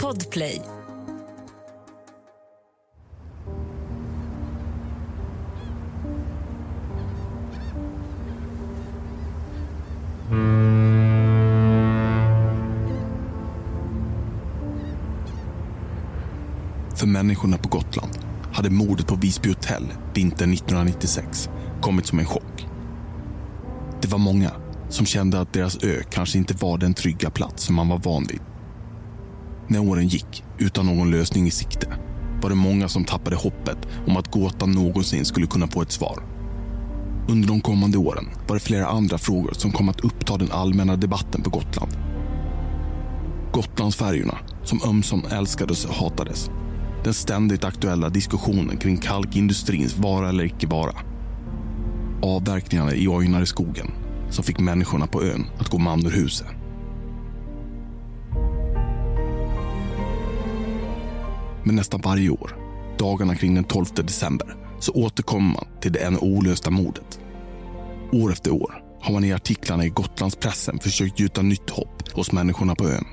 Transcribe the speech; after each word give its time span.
Podplay. 0.00 0.62
För 16.96 17.06
människorna 17.06 17.58
på 17.58 17.68
Gotland 17.68 18.18
hade 18.52 18.70
mordet 18.70 19.06
på 19.06 19.14
Visby 19.14 19.48
hotell 19.48 19.86
vintern 20.14 20.52
1996 20.52 21.48
kommit 21.80 22.06
som 22.06 22.18
en 22.18 22.26
chock. 22.26 22.66
Det 24.02 24.08
var 24.08 24.18
många 24.18 24.52
som 24.88 25.06
kände 25.06 25.40
att 25.40 25.52
deras 25.52 25.84
ö 25.84 26.02
kanske 26.10 26.38
inte 26.38 26.54
var 26.54 26.78
den 26.78 26.94
trygga 26.94 27.30
plats 27.30 27.64
som 27.64 27.74
man 27.74 27.88
var 27.88 27.98
van 27.98 28.26
vid. 28.28 28.40
När 29.70 29.88
åren 29.88 30.08
gick 30.08 30.44
utan 30.58 30.86
någon 30.86 31.10
lösning 31.10 31.46
i 31.46 31.50
sikte 31.50 31.86
var 32.42 32.50
det 32.50 32.56
många 32.56 32.88
som 32.88 33.04
tappade 33.04 33.36
hoppet 33.36 33.78
om 34.06 34.16
att 34.16 34.30
gåtan 34.30 34.72
någonsin 34.72 35.24
skulle 35.24 35.46
kunna 35.46 35.66
få 35.66 35.82
ett 35.82 35.92
svar. 35.92 36.22
Under 37.28 37.48
de 37.48 37.60
kommande 37.60 37.98
åren 37.98 38.24
var 38.48 38.56
det 38.56 38.60
flera 38.60 38.86
andra 38.86 39.18
frågor 39.18 39.52
som 39.52 39.72
kom 39.72 39.88
att 39.88 40.00
uppta 40.00 40.36
den 40.36 40.52
allmänna 40.52 40.96
debatten 40.96 41.42
på 41.42 41.50
Gotland. 41.50 41.92
Gotlandsfärjorna, 43.52 44.38
som 44.64 44.80
ömsom 44.86 45.24
älskades 45.30 45.84
och 45.84 45.94
hatades. 45.94 46.50
Den 47.04 47.14
ständigt 47.14 47.64
aktuella 47.64 48.08
diskussionen 48.08 48.76
kring 48.76 48.96
kalkindustrins 48.96 49.98
vara 49.98 50.28
eller 50.28 50.44
icke 50.44 50.66
vara. 50.66 50.94
Avverkningarna 52.22 52.94
i 52.94 53.08
Ojnare 53.08 53.46
skogen 53.46 53.90
som 54.30 54.44
fick 54.44 54.58
människorna 54.58 55.06
på 55.06 55.22
ön 55.22 55.46
att 55.58 55.68
gå 55.68 55.78
man 55.78 56.06
ur 56.06 56.10
huset. 56.10 56.59
Men 61.64 61.76
nästan 61.76 62.00
varje 62.00 62.30
år, 62.30 62.56
dagarna 62.98 63.34
kring 63.34 63.54
den 63.54 63.64
12 63.64 63.86
december, 63.94 64.56
så 64.80 64.92
återkommer 64.92 65.54
man 65.54 65.80
till 65.80 65.92
det 65.92 65.98
ännu 65.98 66.18
olösta 66.18 66.70
mordet. 66.70 67.20
År 68.12 68.32
efter 68.32 68.50
år 68.50 68.84
har 69.00 69.12
man 69.12 69.24
i 69.24 69.32
artiklarna 69.32 69.84
i 69.84 69.88
Gotlandspressen 69.88 70.78
försökt 70.78 71.20
gjuta 71.20 71.42
nytt 71.42 71.70
hopp 71.70 72.08
hos 72.12 72.32
människorna 72.32 72.74
på 72.74 72.88
ön. 72.88 73.04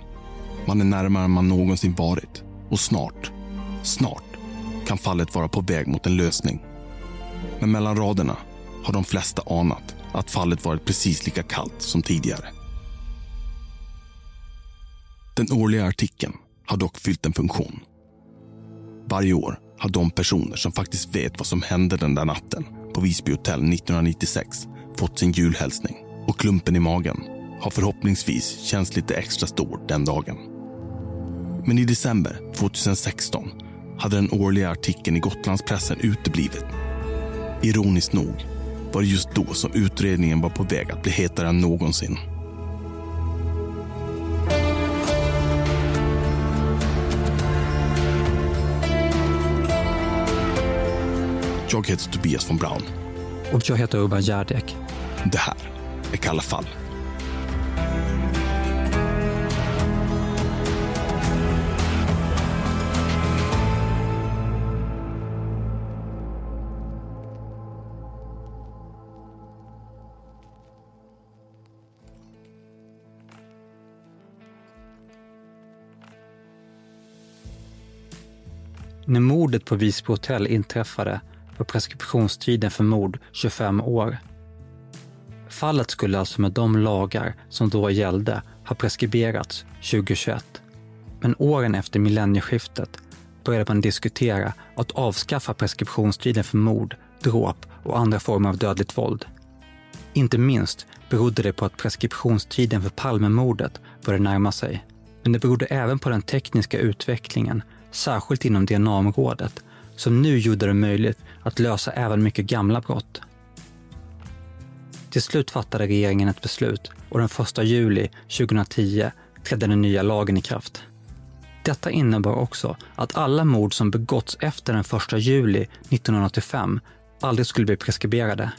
Man 0.66 0.82
är 0.82 0.86
närmare 0.86 1.24
än 1.26 1.32
man 1.32 1.48
någonsin 1.48 1.96
varit 1.96 2.44
och 2.70 2.80
snart, 2.80 3.32
snart 3.84 4.24
kan 4.88 4.98
fallet 4.98 5.36
vara 5.36 5.48
på 5.48 5.62
väg 5.62 5.88
mot 5.88 6.06
en 6.06 6.18
lösning. 6.18 6.64
Men 7.60 7.72
mellan 7.72 7.98
raderna 7.98 8.38
har 8.84 8.94
de 8.94 9.04
flesta 9.04 9.42
anat 9.50 9.96
att 10.12 10.32
fallet 10.32 10.66
varit 10.66 10.86
precis 10.86 11.26
lika 11.26 11.44
kallt 11.44 11.82
som 11.82 12.02
tidigare. 12.02 12.46
Den 15.36 15.52
årliga 15.52 15.86
artikeln 15.86 16.34
har 16.66 16.78
dock 16.78 16.98
fyllt 16.98 17.26
en 17.26 17.34
funktion. 17.34 17.80
Varje 19.10 19.34
år 19.34 19.60
har 19.80 19.90
de 19.90 20.12
personer 20.12 20.56
som 20.56 20.72
faktiskt 20.72 21.16
vet 21.16 21.38
vad 21.38 21.48
som 21.48 21.62
hände 21.62 21.98
den 21.98 22.16
där 22.16 22.26
natten 22.26 22.66
på 22.94 23.02
Visby 23.02 23.32
hotell 23.32 23.74
1996 23.74 24.68
fått 24.98 25.20
sin 25.20 25.32
julhälsning 25.32 25.96
och 26.28 26.40
klumpen 26.40 26.76
i 26.76 26.80
magen 26.80 27.18
har 27.62 27.72
förhoppningsvis 27.72 28.60
känts 28.60 28.96
lite 28.96 29.16
extra 29.16 29.48
stor 29.48 29.80
den 29.88 30.06
dagen. 30.06 30.38
Men 31.66 31.80
i 31.80 31.86
december 31.86 32.54
2016 32.56 33.50
hade 34.00 34.16
den 34.16 34.32
årliga 34.32 34.70
artikeln 34.70 35.18
i 35.18 35.20
Gotlandspressen 35.20 36.00
uteblivit. 36.00 36.66
Ironiskt 37.62 38.14
nog 38.14 38.46
var 38.94 39.02
det 39.02 39.08
just 39.08 39.36
då 39.36 39.54
som 39.54 39.72
utredningen 39.74 40.42
var 40.42 40.50
på 40.50 40.64
väg 40.64 40.92
att 40.92 41.04
bli 41.04 41.12
hetare 41.12 41.50
än 41.50 41.60
någonsin. 41.60 42.18
Jag 51.70 51.88
heter 51.88 52.12
Tobias 52.12 52.50
von 52.50 52.58
Braun. 52.58 52.82
Och 53.54 53.70
jag 53.70 53.78
heter 53.78 53.98
Urban 53.98 54.22
Järdek. 54.22 54.76
Det 55.32 55.38
här 55.38 55.58
är 56.14 56.18
Kalla 56.18 56.42
fall. 56.42 56.66
När 79.06 79.20
mordet 79.20 79.66
på 79.66 79.76
Visby 79.76 80.08
hotell 80.08 80.48
inträffade 80.48 81.22
var 81.58 81.66
preskriptionstiden 81.66 82.72
för 82.72 82.84
mord 82.84 83.20
25 83.32 83.82
år. 83.82 84.18
Fallet 85.50 85.92
skulle 85.92 86.20
alltså 86.20 86.42
med 86.42 86.52
de 86.52 86.78
lagar 86.78 87.36
som 87.50 87.70
då 87.70 87.90
gällde 87.90 88.42
ha 88.66 88.76
preskriberats 88.76 89.66
2021. 89.92 90.62
Men 91.20 91.36
åren 91.38 91.76
efter 91.76 92.00
millennieskiftet 92.00 92.98
började 93.44 93.66
man 93.68 93.82
diskutera 93.82 94.54
att 94.76 94.92
avskaffa 94.92 95.54
preskriptionstiden 95.54 96.44
för 96.44 96.58
mord, 96.58 96.96
dråp 97.24 97.66
och 97.84 98.00
andra 98.00 98.20
former 98.20 98.50
av 98.50 98.58
dödligt 98.58 98.98
våld. 98.98 99.26
Inte 100.14 100.38
minst 100.38 100.88
berodde 101.10 101.42
det 101.42 101.54
på 101.54 101.66
att 101.66 101.78
preskriptionstiden 101.78 102.82
för 102.82 102.90
Palmemordet 102.90 103.82
började 104.06 104.24
närma 104.24 104.52
sig. 104.52 104.86
Men 105.24 105.32
det 105.32 105.40
berodde 105.40 105.66
även 105.66 106.00
på 106.00 106.10
den 106.10 106.22
tekniska 106.22 106.80
utvecklingen, 106.80 107.64
särskilt 107.92 108.46
inom 108.46 108.66
DNA-området, 108.66 109.64
som 109.96 110.22
nu 110.22 110.38
gjorde 110.38 110.68
det 110.68 110.74
möjligt 110.74 111.18
att 111.48 111.60
lösa 111.60 111.92
även 111.92 112.24
mycket 112.24 112.46
gamla 112.46 112.82
brott. 112.82 113.22
Till 115.10 115.22
slut 115.22 115.52
fattade 115.52 115.88
regeringen 115.88 116.30
ett 116.30 116.42
beslut 116.42 116.92
och 117.10 117.20
den 117.20 117.30
1 117.40 117.58
juli 117.64 118.10
2010 118.38 119.12
trädde 119.44 119.68
den 119.68 119.82
nya 119.82 120.02
lagen 120.02 120.38
i 120.38 120.42
kraft. 120.42 120.84
Detta 121.64 121.92
innebar 121.92 122.34
också 122.34 122.78
att 122.96 123.18
alla 123.18 123.46
mord 123.46 123.74
som 123.74 123.92
begåtts 123.92 124.38
efter 124.40 124.74
den 124.74 124.82
1 124.82 125.22
juli 125.24 125.62
1985 125.62 126.80
aldrig 127.22 127.48
skulle 127.48 127.66
bli 127.66 127.78
preskriberade. 127.78 128.52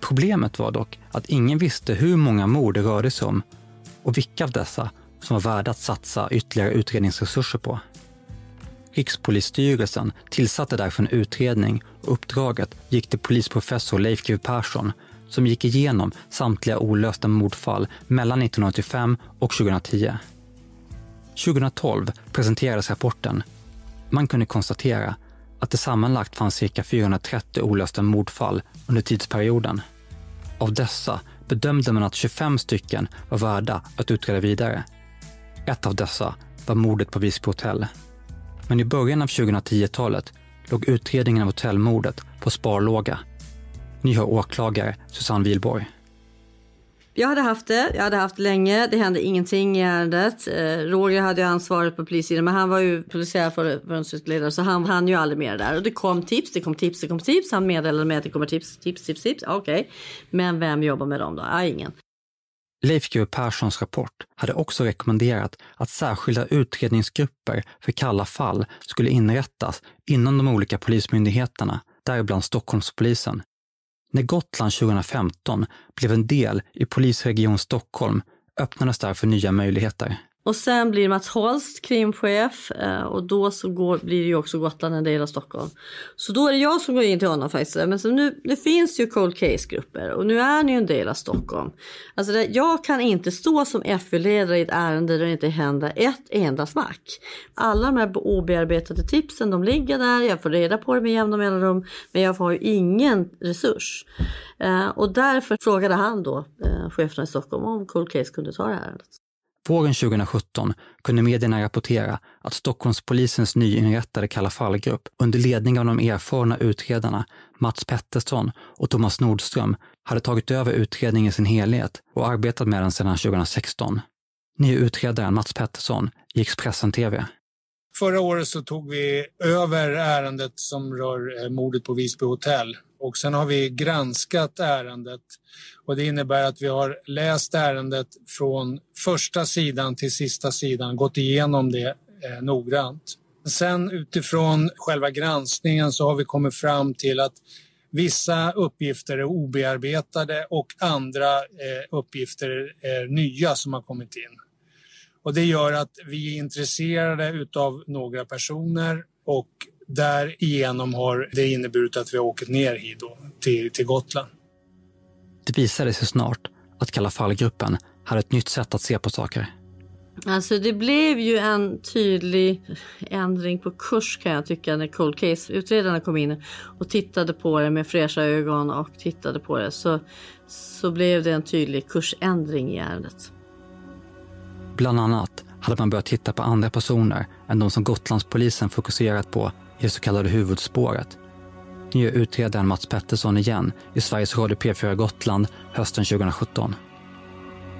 Problemet 0.00 0.58
var 0.58 0.70
dock 0.70 0.98
att 1.10 1.26
ingen 1.26 1.58
visste 1.58 1.94
hur 1.94 2.16
många 2.16 2.46
mord 2.46 2.74
det 2.74 2.82
rörde 2.82 3.10
sig 3.10 3.28
om 3.28 3.42
och 4.02 4.16
vilka 4.16 4.44
av 4.44 4.50
dessa 4.50 4.90
som 5.20 5.34
var 5.34 5.40
värda 5.40 5.70
att 5.70 5.78
satsa 5.78 6.28
ytterligare 6.30 6.70
utredningsresurser 6.70 7.58
på. 7.58 7.80
Rikspolisstyrelsen 8.92 10.12
tillsatte 10.30 10.76
därför 10.76 11.02
en 11.02 11.08
utredning 11.08 11.82
och 12.00 12.12
uppdraget 12.12 12.74
gick 12.88 13.06
till 13.06 13.18
polisprofessor 13.18 13.98
Leif 13.98 14.22
GW 14.22 14.38
Persson 14.38 14.92
som 15.28 15.46
gick 15.46 15.64
igenom 15.64 16.12
samtliga 16.30 16.78
olösta 16.78 17.28
mordfall 17.28 17.88
mellan 18.06 18.42
1985 18.42 19.16
och 19.38 19.50
2010. 19.50 20.12
2012 21.44 22.12
presenterades 22.32 22.90
rapporten. 22.90 23.42
Man 24.10 24.26
kunde 24.26 24.46
konstatera 24.46 25.14
att 25.58 25.70
det 25.70 25.76
sammanlagt 25.76 26.36
fanns 26.36 26.54
cirka 26.54 26.84
430 26.84 27.62
olösta 27.62 28.02
mordfall 28.02 28.62
under 28.86 29.02
tidsperioden. 29.02 29.80
Av 30.58 30.74
dessa 30.74 31.20
bedömde 31.48 31.92
man 31.92 32.02
att 32.02 32.14
25 32.14 32.58
stycken 32.58 33.08
var 33.28 33.38
värda 33.38 33.82
att 33.96 34.10
utreda 34.10 34.40
vidare. 34.40 34.84
Ett 35.66 35.86
av 35.86 35.94
dessa 35.94 36.34
var 36.66 36.74
mordet 36.74 37.10
på 37.10 37.18
Visby 37.18 37.46
hotell. 37.46 37.86
Men 38.70 38.80
i 38.80 38.84
början 38.84 39.22
av 39.22 39.28
2010-talet 39.28 40.32
låg 40.70 40.88
utredningen 40.88 41.42
av 41.42 41.48
hotellmordet 41.48 42.20
på 42.40 42.50
sparlåga. 42.50 43.18
Ni 44.02 44.14
hör 44.14 44.24
åklagare 44.24 44.96
Susanne 45.06 45.44
Wilborg. 45.44 45.90
Jag 47.14 47.28
hade 47.28 47.40
haft 47.40 47.66
det, 47.66 47.90
jag 47.94 48.02
hade 48.02 48.16
haft 48.16 48.36
det 48.36 48.42
länge, 48.42 48.86
det 48.86 48.96
hände 48.96 49.22
ingenting 49.22 49.78
i 49.78 49.82
ärendet. 49.82 50.48
Eh, 50.48 50.78
Roger 50.78 51.20
hade 51.20 51.40
ju 51.40 51.46
ansvaret 51.46 51.96
på 51.96 52.06
polissidan 52.06 52.44
men 52.44 52.54
han 52.54 52.68
var 52.68 52.78
ju 52.78 53.02
polisiär 53.02 53.50
förundersökningsledare 53.50 54.50
så 54.50 54.62
han 54.62 54.86
hann 54.86 55.08
ju 55.08 55.14
aldrig 55.14 55.38
med 55.38 55.52
det 55.52 55.64
där. 55.64 55.76
Och 55.76 55.82
det 55.82 55.90
kom 55.90 56.22
tips, 56.22 56.52
det 56.52 56.60
kom 56.60 56.74
tips, 56.74 57.00
det 57.00 57.08
kom 57.08 57.18
tips. 57.18 57.52
Han 57.52 57.66
meddelade 57.66 58.04
mig 58.04 58.16
att 58.16 58.24
det 58.24 58.30
kommer 58.30 58.46
tips, 58.46 58.76
tips, 58.76 59.02
tips, 59.02 59.22
tips. 59.22 59.44
Okej, 59.46 59.80
okay. 59.80 59.84
men 60.30 60.58
vem 60.58 60.82
jobbar 60.82 61.06
med 61.06 61.20
dem 61.20 61.36
då? 61.36 61.42
Ja, 61.42 61.64
ingen. 61.64 61.92
Leif 62.82 63.10
GW 63.10 63.26
Perssons 63.26 63.80
rapport 63.80 64.26
hade 64.36 64.52
också 64.52 64.84
rekommenderat 64.84 65.56
att 65.76 65.90
särskilda 65.90 66.46
utredningsgrupper 66.46 67.62
för 67.80 67.92
kalla 67.92 68.24
fall 68.24 68.66
skulle 68.80 69.10
inrättas 69.10 69.82
inom 70.06 70.38
de 70.38 70.48
olika 70.48 70.78
polismyndigheterna, 70.78 71.80
däribland 72.06 72.44
Stockholmspolisen. 72.44 73.42
När 74.12 74.22
Gotland 74.22 74.72
2015 74.72 75.66
blev 75.96 76.12
en 76.12 76.26
del 76.26 76.62
i 76.74 76.86
polisregion 76.86 77.58
Stockholm 77.58 78.22
öppnades 78.60 78.98
därför 78.98 79.26
nya 79.26 79.52
möjligheter. 79.52 80.16
Och 80.50 80.56
sen 80.56 80.90
blir 80.90 81.08
Mats 81.08 81.28
Holst 81.28 81.84
krimchef 81.84 82.70
eh, 82.70 83.02
och 83.02 83.22
då 83.22 83.50
så 83.50 83.68
går, 83.68 83.98
blir 83.98 84.20
det 84.20 84.26
ju 84.26 84.34
också 84.34 84.58
Gotland 84.58 84.94
en 84.94 85.04
del 85.04 85.22
av 85.22 85.26
Stockholm. 85.26 85.70
Så 86.16 86.32
då 86.32 86.48
är 86.48 86.52
det 86.52 86.58
jag 86.58 86.80
som 86.80 86.94
går 86.94 87.04
in 87.04 87.18
till 87.18 87.28
honom 87.28 87.50
faktiskt. 87.50 87.76
Men 87.76 87.98
så 87.98 88.10
nu, 88.10 88.40
det 88.44 88.56
finns 88.56 89.00
ju 89.00 89.06
cold 89.06 89.36
case-grupper 89.36 90.10
och 90.10 90.26
nu 90.26 90.40
är 90.40 90.62
ni 90.62 90.72
ju 90.72 90.78
en 90.78 90.86
del 90.86 91.08
av 91.08 91.14
Stockholm. 91.14 91.70
Alltså 92.14 92.32
det, 92.32 92.44
jag 92.44 92.84
kan 92.84 93.00
inte 93.00 93.30
stå 93.32 93.64
som 93.64 93.82
FU-ledare 93.82 94.58
i 94.58 94.62
ett 94.62 94.70
ärende 94.72 95.18
där 95.18 95.24
det 95.24 95.32
inte 95.32 95.48
händer 95.48 95.92
ett 95.96 96.26
enda 96.30 96.66
smack. 96.66 97.02
Alla 97.54 97.86
de 97.86 97.96
här 97.96 98.16
obearbetade 98.16 99.02
tipsen 99.02 99.50
de 99.50 99.64
ligger 99.64 99.98
där, 99.98 100.20
jag 100.20 100.42
får 100.42 100.50
reda 100.50 100.78
på 100.78 100.94
det 100.94 101.00
med 101.00 101.12
jämna 101.12 101.36
mellanrum 101.36 101.84
men 102.12 102.22
jag 102.22 102.34
har 102.34 102.50
ju 102.50 102.58
ingen 102.58 103.30
resurs. 103.40 104.04
Eh, 104.58 104.88
och 104.88 105.12
därför 105.12 105.56
frågade 105.60 105.94
han 105.94 106.22
då 106.22 106.44
eh, 106.64 106.90
cheferna 106.90 107.24
i 107.24 107.26
Stockholm 107.26 107.64
om 107.64 107.86
cold 107.86 108.10
case 108.10 108.32
kunde 108.32 108.52
ta 108.52 108.66
det 108.66 108.74
här 108.74 108.82
ärendet. 108.82 109.19
Våren 109.68 109.94
2017 109.94 110.74
kunde 111.04 111.22
medierna 111.22 111.62
rapportera 111.62 112.18
att 112.40 112.54
Stockholmspolisens 112.54 113.56
nyinrättade 113.56 114.28
Kalla 114.28 114.50
fallgrupp 114.50 115.08
under 115.22 115.38
ledning 115.38 115.78
av 115.78 115.84
de 115.84 115.98
erfarna 115.98 116.56
utredarna 116.56 117.26
Mats 117.58 117.84
Pettersson 117.84 118.50
och 118.58 118.90
Thomas 118.90 119.20
Nordström 119.20 119.76
hade 120.02 120.20
tagit 120.20 120.50
över 120.50 120.72
utredningen 120.72 121.28
i 121.28 121.32
sin 121.32 121.44
helhet 121.44 122.02
och 122.14 122.28
arbetat 122.28 122.68
med 122.68 122.82
den 122.82 122.92
sedan 122.92 123.16
2016. 123.16 124.00
Nye 124.58 124.76
utredaren 124.76 125.34
Mats 125.34 125.52
Pettersson 125.52 126.10
i 126.34 126.40
Expressen 126.40 126.92
TV. 126.92 127.26
Förra 127.98 128.20
året 128.20 128.48
så 128.48 128.62
tog 128.62 128.90
vi 128.90 129.26
över 129.44 129.88
ärendet 129.90 130.52
som 130.54 130.94
rör 130.94 131.44
eh, 131.44 131.50
mordet 131.50 131.84
på 131.84 131.94
Visby 131.94 132.26
hotell 132.26 132.76
och 133.00 133.16
sen 133.16 133.34
har 133.34 133.46
vi 133.46 133.70
granskat 133.70 134.60
ärendet 134.60 135.20
och 135.86 135.96
det 135.96 136.04
innebär 136.04 136.44
att 136.44 136.62
vi 136.62 136.66
har 136.66 136.98
läst 137.06 137.54
ärendet 137.54 138.08
från 138.26 138.80
första 139.04 139.46
sidan 139.46 139.96
till 139.96 140.12
sista 140.12 140.52
sidan, 140.52 140.96
gått 140.96 141.16
igenom 141.16 141.72
det 141.72 141.88
eh, 141.88 142.42
noggrant. 142.42 143.02
Sen 143.46 143.90
utifrån 143.90 144.70
själva 144.76 145.10
granskningen 145.10 145.92
så 145.92 146.08
har 146.08 146.16
vi 146.16 146.24
kommit 146.24 146.54
fram 146.54 146.94
till 146.94 147.20
att 147.20 147.34
vissa 147.90 148.52
uppgifter 148.52 149.18
är 149.18 149.24
obearbetade 149.24 150.46
och 150.50 150.66
andra 150.80 151.36
eh, 151.36 151.98
uppgifter 151.98 152.48
är 152.80 153.06
nya 153.06 153.54
som 153.54 153.72
har 153.72 153.82
kommit 153.82 154.16
in. 154.16 154.38
Och 155.22 155.34
det 155.34 155.44
gör 155.44 155.72
att 155.72 155.90
vi 156.06 156.34
är 156.34 156.38
intresserade 156.38 157.28
utav 157.28 157.84
några 157.86 158.24
personer 158.24 159.04
och 159.24 159.48
därigenom 159.94 160.94
har 160.94 161.28
det 161.32 161.48
inneburit 161.48 161.96
att 161.96 162.14
vi 162.14 162.18
har 162.18 162.24
åkt 162.24 162.48
ner 162.48 162.76
hit 162.76 163.00
då, 163.00 163.18
till, 163.40 163.70
till 163.70 163.86
Gotland. 163.86 164.28
Det 165.46 165.58
visade 165.58 165.92
sig 165.92 166.06
snart 166.06 166.48
att 166.78 166.90
Kalla 166.90 167.10
fallgruppen 167.10 167.76
hade 168.04 168.20
ett 168.20 168.32
nytt 168.32 168.48
sätt 168.48 168.74
att 168.74 168.82
se 168.82 168.98
på 168.98 169.10
saker. 169.10 169.46
Alltså 170.26 170.58
det 170.58 170.72
blev 170.72 171.18
ju 171.18 171.38
en 171.38 171.82
tydlig 171.82 172.62
ändring 173.00 173.58
på 173.58 173.70
kurs 173.70 174.18
kan 174.22 174.32
jag 174.32 174.46
tycka 174.46 174.76
när 174.76 174.86
Cold 174.86 175.18
Case-utredarna 175.18 176.00
kom 176.00 176.16
in 176.16 176.42
och 176.78 176.88
tittade 176.88 177.32
på 177.32 177.60
det 177.60 177.70
med 177.70 177.86
fräscha 177.86 178.22
ögon 178.22 178.70
och 178.70 178.88
tittade 178.98 179.38
på 179.38 179.58
det 179.58 179.70
så, 179.70 179.98
så 180.48 180.90
blev 180.90 181.22
det 181.22 181.30
en 181.30 181.42
tydlig 181.42 181.88
kursändring 181.88 182.70
i 182.70 182.78
ärendet. 182.78 183.32
Bland 184.76 185.00
annat 185.00 185.44
hade 185.60 185.82
man 185.82 185.90
börjat 185.90 186.06
titta 186.06 186.32
på 186.32 186.42
andra 186.42 186.70
personer 186.70 187.26
än 187.48 187.58
de 187.58 187.70
som 187.70 187.84
Gotlandspolisen 187.84 188.68
fokuserat 188.68 189.30
på 189.30 189.52
i 189.80 189.82
det 189.82 189.88
så 189.88 190.00
kallade 190.00 190.28
huvudspåret. 190.28 191.18
Nu 191.94 192.00
gör 192.00 192.22
utredaren 192.22 192.66
Mats 192.66 192.86
Pettersson 192.88 193.36
igen 193.36 193.72
i 193.94 194.00
Sveriges 194.00 194.38
Radio 194.38 194.56
P4 194.56 194.94
Gotland 194.94 195.46
hösten 195.74 196.04
2017. 196.04 196.74